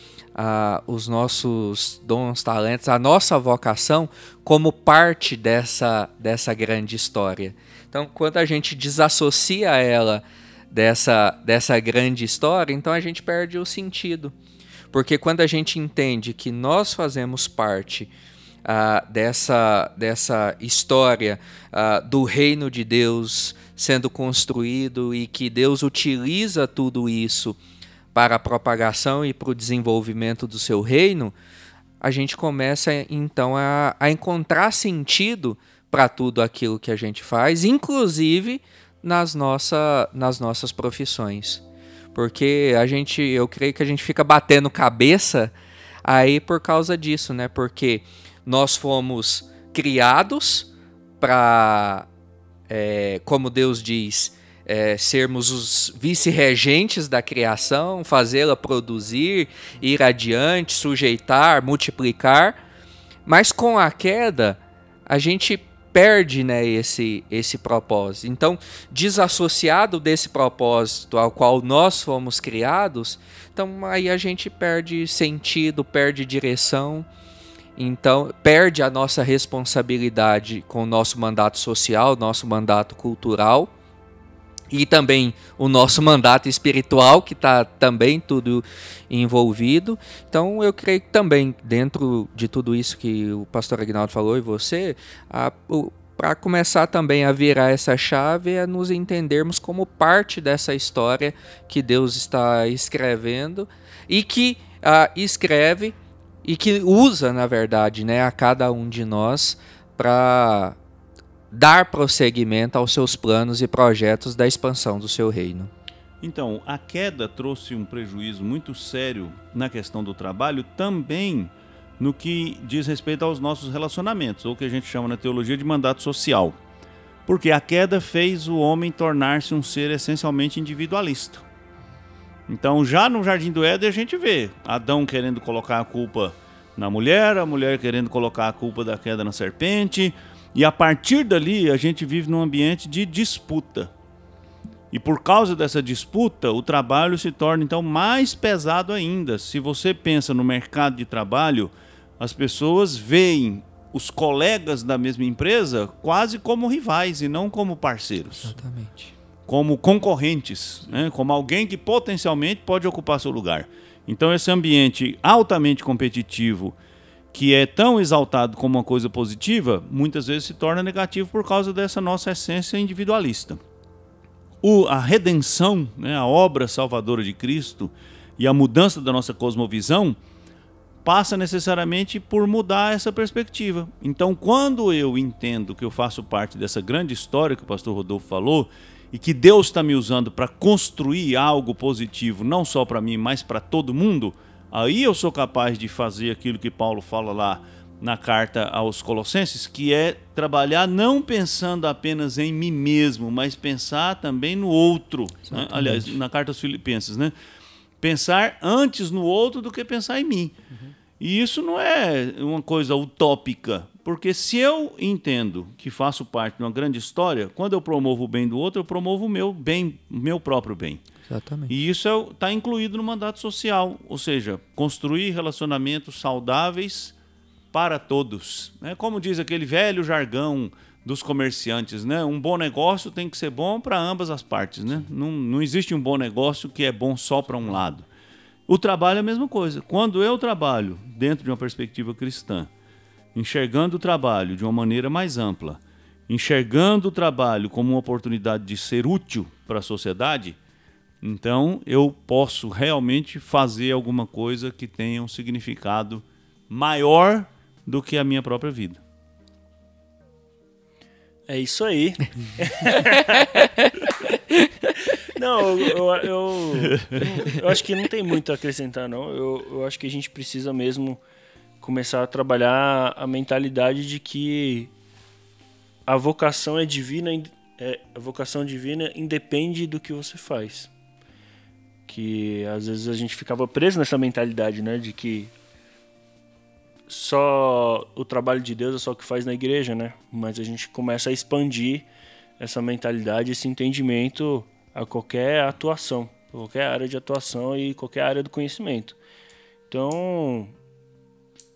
os 0.86 1.08
nossos 1.08 2.00
dons, 2.04 2.42
talentos, 2.42 2.88
a 2.88 2.98
nossa 2.98 3.38
vocação 3.38 4.08
como 4.44 4.70
parte 4.70 5.34
dessa, 5.34 6.10
dessa 6.18 6.52
grande 6.52 6.94
história. 6.94 7.54
Então, 7.88 8.06
quando 8.12 8.36
a 8.36 8.44
gente 8.44 8.74
desassocia 8.74 9.70
ela 9.76 10.22
dessa, 10.70 11.30
dessa 11.44 11.80
grande 11.80 12.24
história, 12.24 12.74
então 12.74 12.92
a 12.92 13.00
gente 13.00 13.22
perde 13.22 13.58
o 13.58 13.64
sentido. 13.64 14.30
Porque 14.96 15.18
quando 15.18 15.42
a 15.42 15.46
gente 15.46 15.78
entende 15.78 16.32
que 16.32 16.50
nós 16.50 16.94
fazemos 16.94 17.46
parte 17.46 18.08
uh, 18.62 19.12
dessa, 19.12 19.92
dessa 19.94 20.56
história 20.58 21.38
uh, 21.66 22.08
do 22.08 22.24
reino 22.24 22.70
de 22.70 22.82
Deus 22.82 23.54
sendo 23.76 24.08
construído 24.08 25.14
e 25.14 25.26
que 25.26 25.50
Deus 25.50 25.82
utiliza 25.82 26.66
tudo 26.66 27.10
isso 27.10 27.54
para 28.14 28.36
a 28.36 28.38
propagação 28.38 29.22
e 29.22 29.34
para 29.34 29.50
o 29.50 29.54
desenvolvimento 29.54 30.46
do 30.46 30.58
seu 30.58 30.80
reino, 30.80 31.30
a 32.00 32.10
gente 32.10 32.34
começa 32.34 32.90
então 33.10 33.54
a, 33.54 33.94
a 34.00 34.10
encontrar 34.10 34.70
sentido 34.70 35.58
para 35.90 36.08
tudo 36.08 36.40
aquilo 36.40 36.78
que 36.78 36.90
a 36.90 36.96
gente 36.96 37.22
faz, 37.22 37.64
inclusive 37.64 38.62
nas, 39.02 39.34
nossa, 39.34 40.08
nas 40.14 40.40
nossas 40.40 40.72
profissões. 40.72 41.62
Porque 42.16 42.74
a 42.80 42.86
gente, 42.86 43.20
eu 43.20 43.46
creio 43.46 43.74
que 43.74 43.82
a 43.82 43.84
gente 43.84 44.02
fica 44.02 44.24
batendo 44.24 44.70
cabeça 44.70 45.52
aí 46.02 46.40
por 46.40 46.62
causa 46.62 46.96
disso, 46.96 47.34
né? 47.34 47.46
Porque 47.46 48.00
nós 48.46 48.74
fomos 48.74 49.50
criados 49.74 50.74
para, 51.20 52.06
é, 52.70 53.20
como 53.22 53.50
Deus 53.50 53.82
diz, 53.82 54.34
é, 54.64 54.96
sermos 54.96 55.50
os 55.50 55.94
vice-regentes 56.00 57.06
da 57.06 57.20
criação, 57.20 58.02
fazê-la 58.02 58.56
produzir, 58.56 59.46
ir 59.82 60.02
adiante, 60.02 60.72
sujeitar, 60.72 61.62
multiplicar. 61.62 62.66
Mas 63.26 63.52
com 63.52 63.78
a 63.78 63.90
queda, 63.90 64.58
a 65.04 65.18
gente 65.18 65.62
perde 65.96 66.44
né, 66.44 66.62
esse, 66.62 67.24
esse 67.30 67.56
propósito. 67.56 68.30
Então, 68.30 68.58
desassociado 68.92 69.98
desse 69.98 70.28
propósito 70.28 71.16
ao 71.16 71.30
qual 71.30 71.62
nós 71.62 72.02
fomos 72.02 72.38
criados, 72.38 73.18
então 73.50 73.82
aí 73.82 74.10
a 74.10 74.18
gente 74.18 74.50
perde 74.50 75.06
sentido, 75.06 75.82
perde 75.82 76.26
direção. 76.26 77.02
Então, 77.78 78.30
perde 78.42 78.82
a 78.82 78.90
nossa 78.90 79.22
responsabilidade 79.22 80.62
com 80.68 80.82
o 80.82 80.86
nosso 80.86 81.18
mandato 81.18 81.58
social, 81.58 82.14
nosso 82.14 82.46
mandato 82.46 82.94
cultural 82.94 83.66
e 84.70 84.84
também 84.84 85.34
o 85.56 85.68
nosso 85.68 86.02
mandato 86.02 86.48
espiritual, 86.48 87.22
que 87.22 87.32
está 87.32 87.64
também 87.64 88.20
tudo 88.20 88.62
envolvido. 89.10 89.98
Então, 90.28 90.62
eu 90.62 90.72
creio 90.72 91.00
que 91.00 91.08
também, 91.08 91.54
dentro 91.62 92.28
de 92.34 92.48
tudo 92.48 92.74
isso 92.74 92.98
que 92.98 93.32
o 93.32 93.46
pastor 93.46 93.80
Agnaldo 93.80 94.12
falou 94.12 94.36
e 94.36 94.40
você, 94.40 94.96
para 96.16 96.34
começar 96.34 96.86
também 96.86 97.24
a 97.24 97.32
virar 97.32 97.70
essa 97.70 97.96
chave 97.96 98.52
é 98.52 98.66
nos 98.66 98.90
entendermos 98.90 99.58
como 99.58 99.84
parte 99.84 100.40
dessa 100.40 100.74
história 100.74 101.34
que 101.68 101.82
Deus 101.82 102.16
está 102.16 102.66
escrevendo 102.66 103.68
e 104.08 104.22
que 104.22 104.56
uh, 104.78 105.12
escreve 105.14 105.94
e 106.42 106.56
que 106.56 106.80
usa, 106.82 107.32
na 107.32 107.46
verdade, 107.46 108.04
né, 108.04 108.22
a 108.22 108.30
cada 108.30 108.70
um 108.70 108.88
de 108.88 109.04
nós 109.04 109.58
para 109.96 110.74
dar 111.50 111.86
prosseguimento 111.86 112.76
aos 112.76 112.92
seus 112.92 113.16
planos 113.16 113.62
e 113.62 113.66
projetos 113.66 114.34
da 114.34 114.46
expansão 114.46 114.98
do 114.98 115.08
seu 115.08 115.30
reino. 115.30 115.68
Então, 116.22 116.62
a 116.66 116.78
queda 116.78 117.28
trouxe 117.28 117.74
um 117.74 117.84
prejuízo 117.84 118.42
muito 118.42 118.74
sério 118.74 119.30
na 119.54 119.68
questão 119.68 120.02
do 120.02 120.14
trabalho, 120.14 120.64
também 120.76 121.50
no 122.00 122.12
que 122.12 122.58
diz 122.64 122.86
respeito 122.86 123.24
aos 123.24 123.38
nossos 123.38 123.72
relacionamentos, 123.72 124.44
ou 124.44 124.56
que 124.56 124.64
a 124.64 124.68
gente 124.68 124.86
chama 124.86 125.08
na 125.08 125.16
teologia 125.16 125.56
de 125.56 125.64
mandato 125.64 126.02
social. 126.02 126.52
Porque 127.26 127.50
a 127.50 127.60
queda 127.60 128.00
fez 128.00 128.48
o 128.48 128.56
homem 128.56 128.90
tornar-se 128.90 129.54
um 129.54 129.62
ser 129.62 129.90
essencialmente 129.90 130.60
individualista. 130.60 131.38
Então, 132.48 132.84
já 132.84 133.08
no 133.08 133.24
Jardim 133.24 133.50
do 133.50 133.64
Éden, 133.64 133.88
a 133.88 133.92
gente 133.92 134.16
vê 134.16 134.50
Adão 134.64 135.04
querendo 135.04 135.40
colocar 135.40 135.80
a 135.80 135.84
culpa 135.84 136.32
na 136.76 136.88
mulher, 136.88 137.36
a 137.38 137.46
mulher 137.46 137.78
querendo 137.78 138.08
colocar 138.08 138.48
a 138.48 138.52
culpa 138.52 138.84
da 138.84 138.96
queda 138.96 139.24
na 139.24 139.32
serpente, 139.32 140.14
e 140.56 140.64
a 140.64 140.72
partir 140.72 141.22
dali 141.22 141.70
a 141.70 141.76
gente 141.76 142.06
vive 142.06 142.30
num 142.30 142.40
ambiente 142.40 142.88
de 142.88 143.04
disputa. 143.04 143.90
E 144.90 144.98
por 144.98 145.22
causa 145.22 145.54
dessa 145.54 145.82
disputa, 145.82 146.50
o 146.50 146.62
trabalho 146.62 147.18
se 147.18 147.30
torna 147.30 147.62
então 147.62 147.82
mais 147.82 148.34
pesado 148.34 148.94
ainda. 148.94 149.38
Se 149.38 149.60
você 149.60 149.92
pensa 149.92 150.32
no 150.32 150.42
mercado 150.42 150.96
de 150.96 151.04
trabalho, 151.04 151.70
as 152.18 152.32
pessoas 152.32 152.96
veem 152.96 153.62
os 153.92 154.10
colegas 154.10 154.82
da 154.82 154.96
mesma 154.96 155.24
empresa 155.24 155.88
quase 156.00 156.38
como 156.38 156.68
rivais 156.68 157.20
e 157.20 157.28
não 157.28 157.50
como 157.50 157.76
parceiros. 157.76 158.46
Exatamente. 158.46 159.14
Como 159.44 159.76
concorrentes, 159.76 160.88
né? 160.90 161.10
como 161.12 161.34
alguém 161.34 161.66
que 161.66 161.76
potencialmente 161.76 162.62
pode 162.64 162.88
ocupar 162.88 163.20
seu 163.20 163.30
lugar. 163.30 163.68
Então, 164.08 164.32
esse 164.32 164.50
ambiente 164.50 165.18
altamente 165.22 165.84
competitivo, 165.84 166.74
que 167.36 167.52
é 167.52 167.66
tão 167.66 168.00
exaltado 168.00 168.56
como 168.56 168.78
uma 168.78 168.82
coisa 168.82 169.10
positiva, 169.10 169.84
muitas 169.90 170.26
vezes 170.26 170.44
se 170.44 170.54
torna 170.54 170.82
negativo 170.82 171.28
por 171.28 171.46
causa 171.46 171.70
dessa 171.70 172.00
nossa 172.00 172.30
essência 172.30 172.78
individualista. 172.78 173.58
O, 174.62 174.86
a 174.86 174.98
redenção, 174.98 175.86
né, 175.98 176.16
a 176.16 176.24
obra 176.24 176.66
salvadora 176.66 177.22
de 177.22 177.34
Cristo 177.34 177.90
e 178.38 178.46
a 178.46 178.54
mudança 178.54 179.02
da 179.02 179.12
nossa 179.12 179.34
cosmovisão 179.34 180.16
passa 181.04 181.36
necessariamente 181.36 182.18
por 182.18 182.46
mudar 182.46 182.94
essa 182.94 183.12
perspectiva. 183.12 183.86
Então, 184.02 184.34
quando 184.34 184.90
eu 184.90 185.18
entendo 185.18 185.74
que 185.74 185.84
eu 185.84 185.90
faço 185.90 186.22
parte 186.22 186.56
dessa 186.56 186.80
grande 186.80 187.12
história 187.12 187.54
que 187.54 187.64
o 187.64 187.66
pastor 187.66 187.94
Rodolfo 187.94 188.26
falou 188.26 188.66
e 189.12 189.18
que 189.18 189.34
Deus 189.34 189.66
está 189.66 189.82
me 189.82 189.94
usando 189.94 190.30
para 190.30 190.48
construir 190.48 191.36
algo 191.36 191.74
positivo, 191.74 192.42
não 192.42 192.64
só 192.64 192.86
para 192.86 193.02
mim, 193.02 193.18
mas 193.18 193.42
para 193.42 193.60
todo 193.60 193.92
mundo, 193.92 194.32
aí 194.70 195.02
eu 195.02 195.14
sou 195.14 195.32
capaz 195.32 195.78
de 195.78 195.88
fazer 195.88 196.30
aquilo 196.30 196.58
que 196.58 196.70
Paulo 196.70 197.00
fala 197.00 197.32
lá 197.32 197.62
na 198.00 198.16
carta 198.16 198.64
aos 198.64 199.00
Colossenses, 199.00 199.66
que 199.66 199.92
é 199.92 200.16
trabalhar 200.34 200.86
não 200.86 201.22
pensando 201.22 201.86
apenas 201.86 202.38
em 202.38 202.52
mim 202.52 202.70
mesmo, 202.70 203.30
mas 203.30 203.54
pensar 203.54 204.16
também 204.16 204.54
no 204.54 204.68
outro. 204.68 205.26
Né? 205.50 205.66
Aliás, 205.70 206.06
na 206.06 206.28
carta 206.28 206.50
aos 206.50 206.60
Filipenses, 206.60 207.16
né? 207.16 207.32
Pensar 208.00 208.58
antes 208.62 209.10
no 209.10 209.22
outro 209.22 209.62
do 209.62 209.72
que 209.72 209.84
pensar 209.84 210.20
em 210.20 210.24
mim. 210.24 210.50
Uhum. 210.70 210.88
E 211.18 211.40
isso 211.40 211.62
não 211.62 211.80
é 211.80 212.34
uma 212.38 212.60
coisa 212.60 212.94
utópica, 212.94 213.88
porque 214.04 214.34
se 214.34 214.58
eu 214.58 214.94
entendo 214.98 215.66
que 215.78 215.88
faço 215.88 216.24
parte 216.24 216.58
de 216.58 216.62
uma 216.62 216.70
grande 216.70 216.98
história, 216.98 217.48
quando 217.48 217.72
eu 217.72 217.80
promovo 217.80 218.24
o 218.24 218.28
bem 218.28 218.46
do 218.46 218.58
outro, 218.58 218.80
eu 218.80 218.84
promovo 218.84 219.24
o 219.24 219.28
meu 219.28 219.52
bem, 219.52 219.98
o 220.10 220.18
meu 220.18 220.38
próprio 220.38 220.76
bem. 220.76 221.00
Exatamente. 221.30 221.72
E 221.72 221.88
isso 221.88 222.28
está 222.30 222.50
é, 222.50 222.52
incluído 222.52 222.96
no 222.96 223.02
mandato 223.02 223.38
social, 223.38 223.98
ou 224.08 224.18
seja, 224.18 224.60
construir 224.74 225.30
relacionamentos 225.30 226.20
saudáveis 226.20 227.14
para 227.72 227.98
todos. 227.98 228.72
Né? 228.80 228.94
Como 228.94 229.20
diz 229.20 229.38
aquele 229.38 229.66
velho 229.66 230.02
jargão 230.02 230.70
dos 231.04 231.22
comerciantes, 231.22 232.04
né? 232.04 232.24
Um 232.24 232.40
bom 232.40 232.56
negócio 232.56 233.12
tem 233.12 233.30
que 233.30 233.38
ser 233.38 233.48
bom 233.48 233.80
para 233.80 233.96
ambas 233.96 234.28
as 234.28 234.42
partes, 234.42 234.82
né? 234.82 235.04
Não, 235.08 235.30
não 235.30 235.62
existe 235.62 235.94
um 235.94 236.00
bom 236.00 236.16
negócio 236.16 236.68
que 236.68 236.82
é 236.82 236.90
bom 236.90 237.16
só 237.16 237.40
para 237.40 237.56
um 237.56 237.70
lado. 237.70 238.04
O 238.66 238.76
trabalho 238.76 239.18
é 239.18 239.20
a 239.20 239.22
mesma 239.22 239.46
coisa. 239.46 239.80
Quando 239.80 240.20
eu 240.20 240.36
trabalho 240.36 240.98
dentro 241.16 241.44
de 241.44 241.50
uma 241.50 241.56
perspectiva 241.56 242.12
cristã, 242.12 242.66
enxergando 243.36 243.96
o 243.96 244.00
trabalho 244.00 244.56
de 244.56 244.64
uma 244.64 244.72
maneira 244.72 245.08
mais 245.08 245.38
ampla, 245.38 245.78
enxergando 246.28 247.06
o 247.06 247.12
trabalho 247.12 247.70
como 247.70 247.90
uma 247.90 247.98
oportunidade 247.98 248.64
de 248.64 248.76
ser 248.76 249.06
útil 249.06 249.46
para 249.64 249.78
a 249.78 249.82
sociedade, 249.82 250.56
então 251.22 251.80
eu 251.86 252.14
posso 252.26 252.68
realmente 252.68 253.38
fazer 253.38 253.92
alguma 253.92 254.26
coisa 254.26 254.70
que 254.70 254.86
tenha 254.86 255.22
um 255.22 255.28
significado 255.28 256.22
maior 256.68 257.46
do 257.86 258.02
que 258.02 258.16
a 258.18 258.24
minha 258.24 258.42
própria 258.42 258.70
vida. 258.70 259.04
É 261.48 261.58
isso 261.58 261.84
aí. 261.84 262.12
Não, 265.38 265.78
eu, 265.78 266.14
eu, 266.16 266.72
eu, 267.62 267.68
acho 267.68 267.84
que 267.84 267.94
não 267.94 268.08
tem 268.08 268.22
muito 268.22 268.50
a 268.50 268.54
acrescentar, 268.54 269.06
não. 269.06 269.30
Eu, 269.30 269.66
eu 269.70 269.86
acho 269.86 269.98
que 269.98 270.06
a 270.06 270.10
gente 270.10 270.30
precisa 270.30 270.72
mesmo 270.72 271.20
começar 271.78 272.22
a 272.22 272.26
trabalhar 272.26 273.12
a 273.16 273.26
mentalidade 273.26 274.08
de 274.08 274.18
que 274.18 274.88
a 276.06 276.16
vocação 276.16 276.78
é 276.78 276.86
divina, 276.86 277.30
é, 277.78 278.00
a 278.14 278.18
vocação 278.18 278.64
divina 278.64 279.12
independe 279.14 279.86
do 279.86 280.00
que 280.00 280.12
você 280.12 280.38
faz. 280.38 280.90
Que 282.06 282.64
às 282.66 282.86
vezes 282.86 283.08
a 283.08 283.14
gente 283.14 283.34
ficava 283.34 283.66
preso 283.66 283.98
nessa 283.98 284.16
mentalidade, 284.16 284.82
né? 284.82 284.98
De 284.98 285.12
que 285.12 285.48
só 287.08 288.06
o 288.14 288.24
trabalho 288.24 288.60
de 288.60 288.74
Deus 288.74 288.94
é 288.94 288.98
só 288.98 289.12
o 289.12 289.16
que 289.16 289.24
faz 289.24 289.44
na 289.44 289.54
igreja, 289.54 289.94
né? 289.94 290.12
Mas 290.32 290.58
a 290.58 290.64
gente 290.64 290.88
começa 290.88 291.30
a 291.30 291.32
expandir 291.32 292.04
essa 292.58 292.80
mentalidade, 292.80 293.52
esse 293.52 293.68
entendimento 293.68 294.64
a 294.94 295.04
qualquer 295.04 295.62
atuação, 295.62 296.28
qualquer 296.50 296.86
área 296.86 297.06
de 297.06 297.16
atuação 297.16 297.76
e 297.76 297.94
qualquer 297.94 298.22
área 298.22 298.42
do 298.42 298.50
conhecimento. 298.50 299.16
Então, 299.88 300.68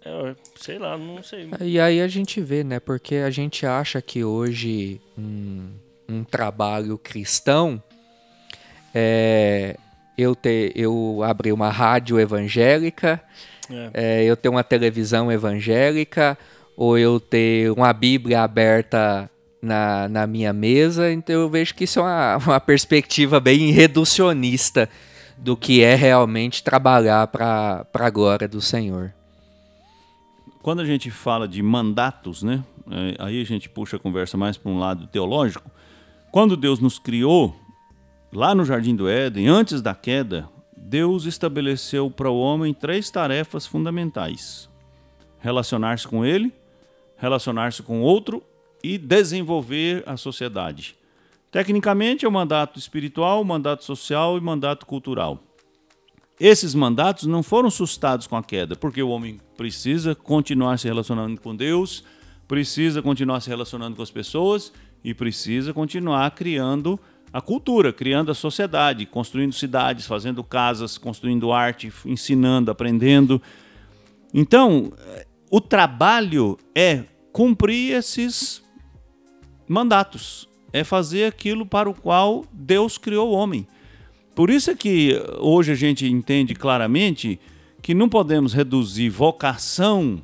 é, 0.05 0.35
sei 0.57 0.79
lá, 0.79 0.97
não 0.97 1.23
sei. 1.23 1.49
E 1.61 1.79
aí 1.79 2.01
a 2.01 2.09
gente 2.09 2.41
vê, 2.41 2.65
né? 2.65 2.81
Porque 2.81 3.17
a 3.17 3.31
gente 3.31 3.67
acha 3.67 4.01
que 4.01 4.25
hoje 4.25 5.01
um, 5.17 5.71
um 6.09 6.25
trabalho 6.25 6.97
cristão 6.99 7.83
é 8.95 9.77
eu 10.21 10.35
ter 10.35 10.73
eu 10.75 11.23
abrir 11.23 11.53
uma 11.53 11.71
rádio 11.71 12.19
evangélica, 12.19 13.21
é. 13.71 13.91
É, 13.95 14.25
eu 14.25 14.37
ter 14.37 14.49
uma 14.49 14.65
televisão 14.65 15.31
evangélica, 15.31 16.37
ou 16.77 16.99
eu 16.99 17.21
ter 17.21 17.71
uma 17.71 17.93
Bíblia 17.93 18.43
aberta 18.43 19.31
na, 19.63 20.09
na 20.09 20.27
minha 20.27 20.53
mesa, 20.53 21.13
então 21.13 21.35
eu 21.35 21.49
vejo 21.49 21.75
que 21.75 21.85
isso 21.85 22.01
é 22.01 22.03
uma, 22.03 22.37
uma 22.45 22.61
perspectiva 22.61 23.39
bem 23.39 23.71
reducionista 23.71 24.89
do 25.37 25.57
que 25.57 25.83
é 25.83 25.95
realmente 25.95 26.63
trabalhar 26.63 27.27
para 27.27 27.87
a 27.95 28.11
glória 28.11 28.49
do 28.49 28.61
Senhor. 28.61 29.13
Quando 30.63 30.81
a 30.81 30.85
gente 30.85 31.11
fala 31.11 31.49
de 31.49 31.63
mandatos, 31.63 32.43
né? 32.43 32.63
É, 32.91 33.17
aí 33.19 33.41
a 33.41 33.45
gente 33.45 33.69
puxa 33.69 33.97
a 33.97 34.01
conversa 34.01 34.37
mais 34.37 34.57
para 34.57 34.71
um 34.71 34.79
lado 34.79 35.07
teológico. 35.07 35.71
Quando 36.31 36.57
Deus 36.57 36.81
nos 36.81 36.99
criou, 36.99 37.57
lá 38.33 38.55
no 38.55 38.65
Jardim 38.65 38.95
do 38.95 39.09
Éden, 39.09 39.49
antes 39.49 39.83
da 39.83 39.95
queda, 39.95 40.49
Deus 40.77 41.25
estabeleceu 41.25 42.11
para 42.11 42.31
o 42.31 42.39
homem 42.39 42.73
três 42.73 43.11
tarefas 43.11 43.67
fundamentais: 43.67 44.69
relacionar-se 45.39 46.07
com 46.07 46.25
Ele, 46.25 46.53
relacionar-se 47.17 47.83
com 47.83 48.01
outro 48.01 48.43
e 48.83 48.97
desenvolver 48.99 50.03
a 50.07 50.17
sociedade. 50.17 50.97
Tecnicamente, 51.51 52.25
é 52.25 52.29
o 52.29 52.33
mandato 52.33 52.79
espiritual, 52.79 53.43
mandato 53.45 53.85
social 53.85 54.39
e 54.39 54.41
mandato 54.41 54.87
cultural. 54.87 55.43
Esses 56.39 56.75
mandatos 56.75 57.27
não 57.27 57.43
foram 57.43 57.71
sustados 57.71 58.27
com 58.27 58.37
a 58.37 58.43
queda, 58.43 58.75
porque 58.75 59.03
o 59.03 59.11
homem 59.11 59.39
precisa 59.57 60.15
continuar 60.15 60.79
se 60.79 60.89
relacionando 60.89 61.39
com 61.41 61.55
Deus, 61.55 62.03
precisa 62.49 63.03
continuar 63.03 63.41
se 63.41 63.51
relacionando 63.51 63.95
com 63.95 64.03
as 64.03 64.11
pessoas 64.11 64.73
e 65.05 65.13
precisa 65.13 65.75
continuar 65.75 66.31
criando 66.31 66.99
a 67.33 67.41
cultura, 67.41 67.93
criando 67.93 68.31
a 68.31 68.35
sociedade, 68.35 69.07
construindo 69.07 69.53
cidades, 69.53 70.07
fazendo 70.07 70.43
casas, 70.43 70.99
construindo 70.99 71.53
arte, 71.53 71.93
ensinando, 72.05 72.71
aprendendo. 72.71 73.41
Então, 74.35 74.93
o 75.51 75.61
trabalho 75.61 76.59
é 76.75 77.05
cumprir 77.33 77.95
esses 77.95 78.63
mandatos. 79.69 80.49
É 80.73 80.85
fazer 80.85 81.25
aquilo 81.25 81.67
para 81.67 81.89
o 81.89 81.95
qual 81.95 82.45
Deus 82.53 82.97
criou 82.97 83.31
o 83.31 83.33
homem. 83.33 83.67
Por 84.35 84.51
isso 84.51 84.71
é 84.71 84.75
que 84.75 85.21
hoje 85.39 85.73
a 85.73 85.75
gente 85.75 86.07
entende 86.07 86.55
claramente 86.55 87.41
que 87.83 87.95
não 87.95 88.09
podemos 88.09 88.53
reduzir 88.53 89.09
vocação 89.09 90.23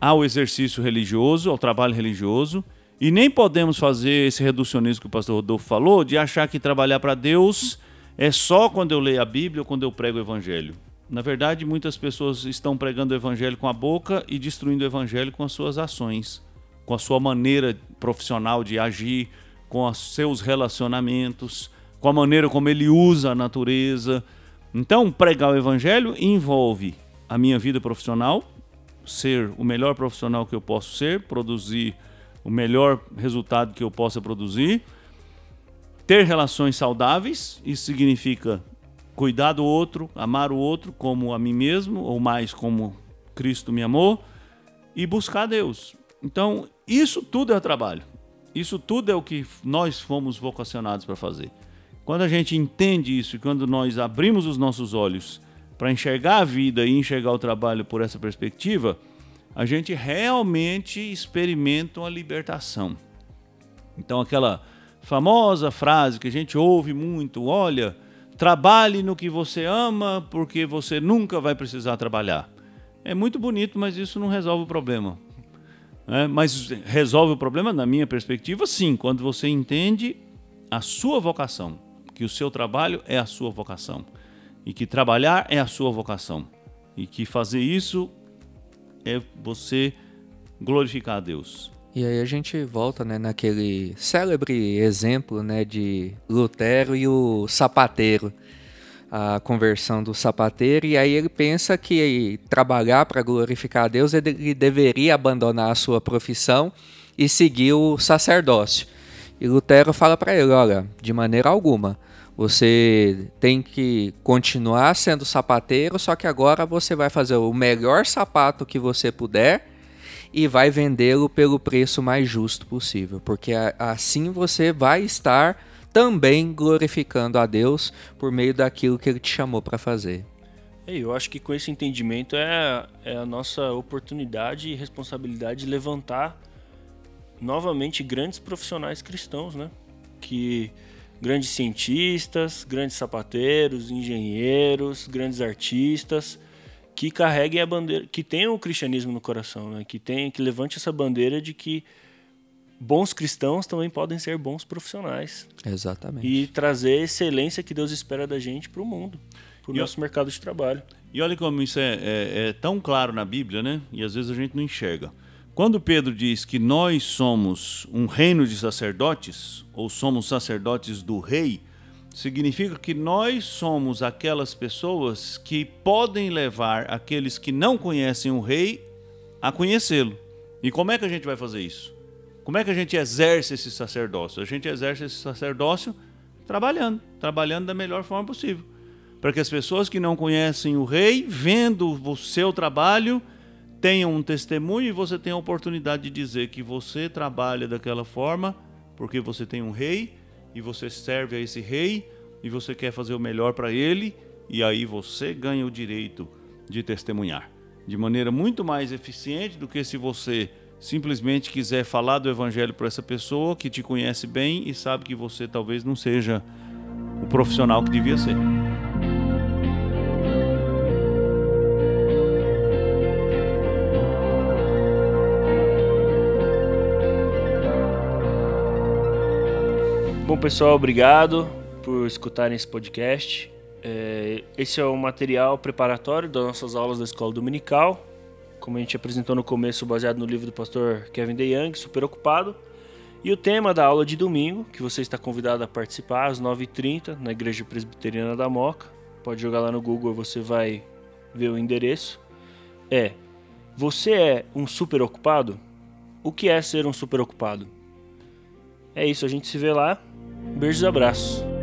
ao 0.00 0.24
exercício 0.24 0.82
religioso, 0.82 1.50
ao 1.50 1.58
trabalho 1.58 1.94
religioso, 1.94 2.64
e 3.00 3.10
nem 3.10 3.30
podemos 3.30 3.78
fazer 3.78 4.28
esse 4.28 4.42
reducionismo 4.42 5.02
que 5.02 5.06
o 5.06 5.10
pastor 5.10 5.36
Rodolfo 5.36 5.66
falou, 5.66 6.04
de 6.04 6.16
achar 6.16 6.48
que 6.48 6.58
trabalhar 6.58 7.00
para 7.00 7.14
Deus 7.14 7.78
é 8.16 8.30
só 8.30 8.68
quando 8.68 8.92
eu 8.92 9.00
leio 9.00 9.20
a 9.20 9.24
Bíblia 9.24 9.62
ou 9.62 9.66
quando 9.66 9.82
eu 9.82 9.92
prego 9.92 10.18
o 10.18 10.20
Evangelho. 10.20 10.74
Na 11.08 11.22
verdade, 11.22 11.64
muitas 11.64 11.96
pessoas 11.96 12.44
estão 12.44 12.76
pregando 12.76 13.14
o 13.14 13.16
Evangelho 13.16 13.56
com 13.56 13.68
a 13.68 13.72
boca 13.72 14.24
e 14.26 14.38
destruindo 14.38 14.82
o 14.82 14.86
Evangelho 14.86 15.30
com 15.30 15.44
as 15.44 15.52
suas 15.52 15.78
ações 15.78 16.44
com 16.86 16.94
a 16.94 16.98
sua 16.98 17.18
maneira 17.18 17.76
profissional 17.98 18.62
de 18.62 18.78
agir, 18.78 19.28
com 19.68 19.84
os 19.86 20.14
seus 20.14 20.40
relacionamentos, 20.40 21.68
com 22.00 22.08
a 22.08 22.12
maneira 22.12 22.48
como 22.48 22.68
ele 22.68 22.88
usa 22.88 23.32
a 23.32 23.34
natureza. 23.34 24.24
Então, 24.72 25.10
pregar 25.10 25.52
o 25.52 25.56
evangelho 25.56 26.14
envolve 26.16 26.94
a 27.28 27.36
minha 27.36 27.58
vida 27.58 27.80
profissional, 27.80 28.44
ser 29.04 29.50
o 29.58 29.64
melhor 29.64 29.96
profissional 29.96 30.46
que 30.46 30.54
eu 30.54 30.60
posso 30.60 30.96
ser, 30.96 31.22
produzir 31.22 31.94
o 32.46 32.50
melhor 32.50 33.00
resultado 33.16 33.74
que 33.74 33.82
eu 33.82 33.90
possa 33.90 34.20
produzir, 34.20 34.80
ter 36.06 36.24
relações 36.24 36.76
saudáveis, 36.76 37.60
isso 37.66 37.82
significa 37.82 38.62
cuidar 39.16 39.54
do 39.54 39.64
outro, 39.64 40.08
amar 40.14 40.52
o 40.52 40.56
outro 40.56 40.92
como 40.92 41.34
a 41.34 41.40
mim 41.40 41.52
mesmo, 41.52 42.02
ou 42.02 42.20
mais 42.20 42.54
como 42.54 42.96
Cristo 43.34 43.72
me 43.72 43.82
amou, 43.82 44.22
e 44.94 45.04
buscar 45.08 45.46
Deus. 45.46 45.96
Então, 46.22 46.68
isso 46.86 47.20
tudo 47.20 47.52
é 47.52 47.58
trabalho. 47.58 48.04
Isso 48.54 48.78
tudo 48.78 49.10
é 49.10 49.14
o 49.16 49.20
que 49.20 49.44
nós 49.64 50.00
fomos 50.00 50.38
vocacionados 50.38 51.04
para 51.04 51.16
fazer. 51.16 51.50
Quando 52.04 52.22
a 52.22 52.28
gente 52.28 52.56
entende 52.56 53.18
isso 53.18 53.40
quando 53.40 53.66
nós 53.66 53.98
abrimos 53.98 54.46
os 54.46 54.56
nossos 54.56 54.94
olhos 54.94 55.40
para 55.76 55.90
enxergar 55.90 56.36
a 56.36 56.44
vida 56.44 56.86
e 56.86 56.96
enxergar 56.96 57.32
o 57.32 57.40
trabalho 57.40 57.84
por 57.84 58.02
essa 58.02 58.20
perspectiva, 58.20 58.96
a 59.56 59.64
gente 59.64 59.94
realmente 59.94 61.00
experimenta 61.00 62.00
uma 62.00 62.10
libertação. 62.10 62.94
Então, 63.96 64.20
aquela 64.20 64.62
famosa 65.00 65.70
frase 65.70 66.20
que 66.20 66.28
a 66.28 66.32
gente 66.32 66.58
ouve 66.58 66.92
muito: 66.92 67.46
olha, 67.46 67.96
trabalhe 68.36 69.02
no 69.02 69.16
que 69.16 69.30
você 69.30 69.64
ama, 69.64 70.26
porque 70.30 70.66
você 70.66 71.00
nunca 71.00 71.40
vai 71.40 71.54
precisar 71.54 71.96
trabalhar. 71.96 72.50
É 73.02 73.14
muito 73.14 73.38
bonito, 73.38 73.78
mas 73.78 73.96
isso 73.96 74.20
não 74.20 74.28
resolve 74.28 74.64
o 74.64 74.66
problema. 74.66 75.18
É, 76.06 76.26
mas 76.26 76.68
resolve 76.84 77.32
o 77.32 77.36
problema, 77.36 77.72
na 77.72 77.86
minha 77.86 78.06
perspectiva, 78.06 78.66
sim, 78.66 78.94
quando 78.94 79.22
você 79.22 79.48
entende 79.48 80.16
a 80.70 80.82
sua 80.82 81.18
vocação, 81.18 81.78
que 82.14 82.24
o 82.24 82.28
seu 82.28 82.50
trabalho 82.50 83.02
é 83.06 83.18
a 83.18 83.24
sua 83.26 83.50
vocação, 83.50 84.04
e 84.66 84.74
que 84.74 84.86
trabalhar 84.86 85.46
é 85.48 85.58
a 85.58 85.66
sua 85.66 85.90
vocação, 85.90 86.46
e 86.94 87.06
que 87.06 87.24
fazer 87.24 87.60
isso 87.60 88.10
é 89.06 89.22
você 89.42 89.92
glorificar 90.60 91.16
a 91.16 91.20
Deus. 91.20 91.70
E 91.94 92.04
aí 92.04 92.20
a 92.20 92.24
gente 92.26 92.62
volta 92.64 93.04
né, 93.04 93.18
naquele 93.18 93.94
célebre 93.96 94.76
exemplo 94.78 95.42
né, 95.42 95.64
de 95.64 96.12
Lutero 96.28 96.94
e 96.94 97.08
o 97.08 97.46
sapateiro 97.48 98.32
a 99.10 99.40
conversão 99.40 100.02
do 100.02 100.12
sapateiro 100.12 100.86
e 100.86 100.96
aí 100.96 101.12
ele 101.12 101.28
pensa 101.28 101.78
que 101.78 102.40
trabalhar 102.48 103.06
para 103.06 103.22
glorificar 103.22 103.84
a 103.84 103.88
Deus 103.88 104.12
ele 104.12 104.52
deveria 104.52 105.14
abandonar 105.14 105.70
a 105.70 105.74
sua 105.74 106.00
profissão 106.00 106.72
e 107.16 107.28
seguir 107.28 107.72
o 107.72 107.96
sacerdócio. 107.98 108.86
E 109.40 109.46
Lutero 109.46 109.92
fala 109.92 110.16
para 110.16 110.34
ele, 110.34 110.50
olha, 110.50 110.86
de 111.00 111.12
maneira 111.12 111.48
alguma, 111.48 111.98
você 112.36 113.28
tem 113.40 113.62
que 113.62 114.12
continuar 114.22 114.94
sendo 114.94 115.24
sapateiro, 115.24 115.98
só 115.98 116.14
que 116.14 116.26
agora 116.26 116.66
você 116.66 116.94
vai 116.94 117.08
fazer 117.08 117.36
o 117.36 117.52
melhor 117.54 118.04
sapato 118.04 118.66
que 118.66 118.78
você 118.78 119.10
puder 119.10 119.66
e 120.32 120.46
vai 120.46 120.70
vendê-lo 120.70 121.30
pelo 121.30 121.58
preço 121.58 122.02
mais 122.02 122.28
justo 122.28 122.66
possível, 122.66 123.20
porque 123.20 123.52
assim 123.78 124.30
você 124.30 124.70
vai 124.72 125.02
estar 125.02 125.58
também 125.92 126.52
glorificando 126.52 127.38
a 127.38 127.46
Deus 127.46 127.90
por 128.18 128.30
meio 128.30 128.52
daquilo 128.52 128.98
que 128.98 129.08
Ele 129.08 129.18
te 129.18 129.30
chamou 129.30 129.62
para 129.62 129.78
fazer. 129.78 130.26
Eu 130.86 131.14
acho 131.14 131.30
que 131.30 131.40
com 131.40 131.54
esse 131.54 131.70
entendimento 131.70 132.36
é, 132.36 132.86
é 133.02 133.16
a 133.16 133.24
nossa 133.24 133.72
oportunidade 133.72 134.68
e 134.68 134.74
responsabilidade 134.74 135.64
de 135.64 135.70
levantar 135.70 136.38
novamente 137.40 138.02
grandes 138.02 138.38
profissionais 138.38 139.00
cristãos, 139.00 139.54
né? 139.54 139.70
Que 140.20 140.70
grandes 141.26 141.48
cientistas, 141.48 142.62
grandes 142.62 142.96
sapateiros, 142.96 143.90
engenheiros, 143.90 145.08
grandes 145.08 145.40
artistas 145.40 146.38
que 146.94 147.10
carreguem 147.10 147.60
a 147.60 147.66
bandeira, 147.66 148.06
que 148.06 148.22
tenham 148.22 148.54
o 148.54 148.58
cristianismo 148.58 149.12
no 149.12 149.20
coração, 149.20 149.70
né? 149.70 149.84
Que 149.84 149.98
tem, 149.98 150.30
que 150.30 150.40
levante 150.40 150.78
essa 150.78 150.92
bandeira 150.92 151.42
de 151.42 151.52
que 151.52 151.82
bons 152.78 153.12
cristãos 153.12 153.66
também 153.66 153.90
podem 153.90 154.20
ser 154.20 154.38
bons 154.38 154.64
profissionais. 154.64 155.48
Exatamente. 155.64 156.24
E 156.24 156.46
trazer 156.46 157.00
a 157.00 157.02
excelência 157.02 157.60
que 157.60 157.74
Deus 157.74 157.90
espera 157.90 158.24
da 158.24 158.38
gente 158.38 158.70
para 158.70 158.80
o 158.80 158.84
mundo, 158.84 159.18
para 159.62 159.72
o 159.72 159.74
nosso 159.74 159.98
eu... 159.98 160.02
mercado 160.02 160.30
de 160.30 160.40
trabalho. 160.40 160.80
E 161.12 161.20
olha 161.20 161.36
como 161.36 161.60
isso 161.60 161.80
é, 161.80 161.94
é, 161.94 162.48
é, 162.48 162.52
tão 162.52 162.80
claro 162.80 163.12
na 163.12 163.24
Bíblia, 163.24 163.64
né? 163.64 163.82
E 163.92 164.04
às 164.04 164.14
vezes 164.14 164.30
a 164.30 164.34
gente 164.34 164.54
não 164.54 164.62
enxerga. 164.62 165.12
Quando 165.56 165.80
Pedro 165.80 166.14
diz 166.14 166.44
que 166.44 166.58
nós 166.58 167.02
somos 167.02 167.86
um 167.90 168.04
reino 168.04 168.46
de 168.46 168.54
sacerdotes, 168.58 169.64
ou 169.72 169.88
somos 169.88 170.28
sacerdotes 170.28 171.02
do 171.02 171.18
rei, 171.18 171.62
significa 172.14 172.78
que 172.78 172.92
nós 172.92 173.46
somos 173.46 174.02
aquelas 174.02 174.52
pessoas 174.52 175.38
que 175.38 175.64
podem 175.64 176.28
levar 176.28 176.90
aqueles 176.90 177.38
que 177.38 177.52
não 177.52 177.78
conhecem 177.78 178.30
o 178.30 178.38
rei 178.38 178.86
a 179.40 179.50
conhecê-lo. 179.50 180.18
E 180.62 180.70
como 180.70 180.92
é 180.92 180.98
que 180.98 181.06
a 181.06 181.08
gente 181.08 181.24
vai 181.24 181.38
fazer 181.38 181.62
isso? 181.62 181.90
Como 182.44 182.58
é 182.58 182.62
que 182.62 182.70
a 182.70 182.74
gente 182.74 182.94
exerce 182.94 183.54
esse 183.54 183.70
sacerdócio? 183.70 184.42
A 184.42 184.44
gente 184.44 184.68
exerce 184.68 185.04
esse 185.04 185.16
sacerdócio 185.16 185.96
trabalhando, 186.46 187.00
trabalhando 187.18 187.64
da 187.64 187.72
melhor 187.72 188.04
forma 188.04 188.26
possível. 188.26 188.62
Para 189.22 189.32
que 189.32 189.40
as 189.40 189.48
pessoas 189.48 189.88
que 189.88 190.00
não 190.00 190.16
conhecem 190.16 190.76
o 190.76 190.84
rei, 190.84 191.24
vendo 191.26 191.98
o 192.06 192.14
seu 192.14 192.52
trabalho, 192.52 193.22
tenham 193.86 194.12
um 194.12 194.20
testemunho 194.20 194.88
e 194.88 194.90
você 194.90 195.16
tenha 195.16 195.36
a 195.36 195.38
oportunidade 195.38 196.02
de 196.02 196.10
dizer 196.10 196.48
que 196.48 196.60
você 196.60 197.08
trabalha 197.08 197.68
daquela 197.68 198.04
forma 198.04 198.52
porque 198.96 199.20
você 199.20 199.46
tem 199.46 199.62
um 199.62 199.70
rei 199.70 200.14
e 200.52 200.60
você 200.60 200.90
serve 200.90 201.36
a 201.36 201.38
esse 201.38 201.60
rei 201.60 202.10
e 202.42 202.50
você 202.50 202.74
quer 202.74 202.90
fazer 202.90 203.14
o 203.14 203.20
melhor 203.20 203.52
para 203.52 203.70
ele 203.70 204.12
e 204.50 204.60
aí 204.60 204.84
você 204.84 205.32
ganha 205.32 205.64
o 205.64 205.70
direito 205.70 206.26
de 206.68 206.82
testemunhar 206.82 207.48
de 207.86 207.96
maneira 207.96 208.32
muito 208.32 208.64
mais 208.64 208.90
eficiente 208.90 209.56
do 209.56 209.68
que 209.68 209.84
se 209.84 209.96
você 209.96 210.50
simplesmente 210.80 211.52
quiser 211.52 211.84
falar 211.84 212.18
do 212.18 212.28
evangelho 212.28 212.74
para 212.74 212.88
essa 212.88 213.04
pessoa 213.04 213.54
que 213.54 213.70
te 213.70 213.84
conhece 213.84 214.26
bem 214.26 214.68
e 214.68 214.74
sabe 214.74 215.04
que 215.04 215.14
você 215.14 215.46
talvez 215.46 215.84
não 215.84 215.94
seja 215.94 216.42
o 217.22 217.26
profissional 217.28 217.84
que 217.84 217.90
devia 217.92 218.18
ser. 218.18 218.34
Bom, 230.36 230.40
pessoal, 230.42 230.74
obrigado 230.74 231.48
por 231.82 232.06
escutarem 232.06 232.54
esse 232.54 232.68
podcast. 232.68 233.50
É, 233.82 234.44
esse 234.58 234.78
é 234.78 234.84
o 234.84 234.94
material 234.94 235.56
preparatório 235.56 236.28
das 236.28 236.44
nossas 236.44 236.76
aulas 236.76 236.98
da 236.98 237.04
escola 237.04 237.32
dominical 237.32 238.06
como 238.60 238.76
a 238.76 238.80
gente 238.80 238.94
apresentou 238.96 239.34
no 239.34 239.42
começo, 239.42 239.86
baseado 239.86 240.18
no 240.18 240.26
livro 240.26 240.44
do 240.44 240.52
pastor 240.52 241.08
Kevin 241.12 241.34
DeYoung, 241.34 241.72
Super 241.74 242.04
Ocupado. 242.04 242.54
E 243.24 243.32
o 243.32 243.36
tema 243.36 243.72
da 243.72 243.86
aula 243.86 244.04
de 244.04 244.14
domingo, 244.14 244.64
que 244.64 244.82
você 244.82 245.00
está 245.00 245.16
convidado 245.16 245.64
a 245.64 245.66
participar 245.66 246.26
às 246.26 246.38
9h30 246.38 247.16
na 247.18 247.30
Igreja 247.30 247.64
Presbiteriana 247.64 248.36
da 248.36 248.46
Moca. 248.46 248.88
Pode 249.24 249.40
jogar 249.40 249.60
lá 249.60 249.72
no 249.72 249.80
Google, 249.80 250.12
você 250.12 250.40
vai 250.40 250.82
ver 251.34 251.48
o 251.48 251.56
endereço. 251.56 252.20
É: 252.90 253.12
Você 253.74 254.12
é 254.12 254.44
um 254.54 254.66
super 254.66 255.00
ocupado? 255.00 255.58
O 256.22 256.30
que 256.30 256.50
é 256.50 256.60
ser 256.60 256.86
um 256.86 256.92
super 256.92 257.20
ocupado? 257.20 257.66
É 258.96 259.06
isso, 259.06 259.24
a 259.24 259.28
gente 259.28 259.46
se 259.46 259.58
vê 259.58 259.72
lá. 259.72 260.02
Beijos 260.54 260.82
e 260.82 260.86
abraços. 260.86 261.55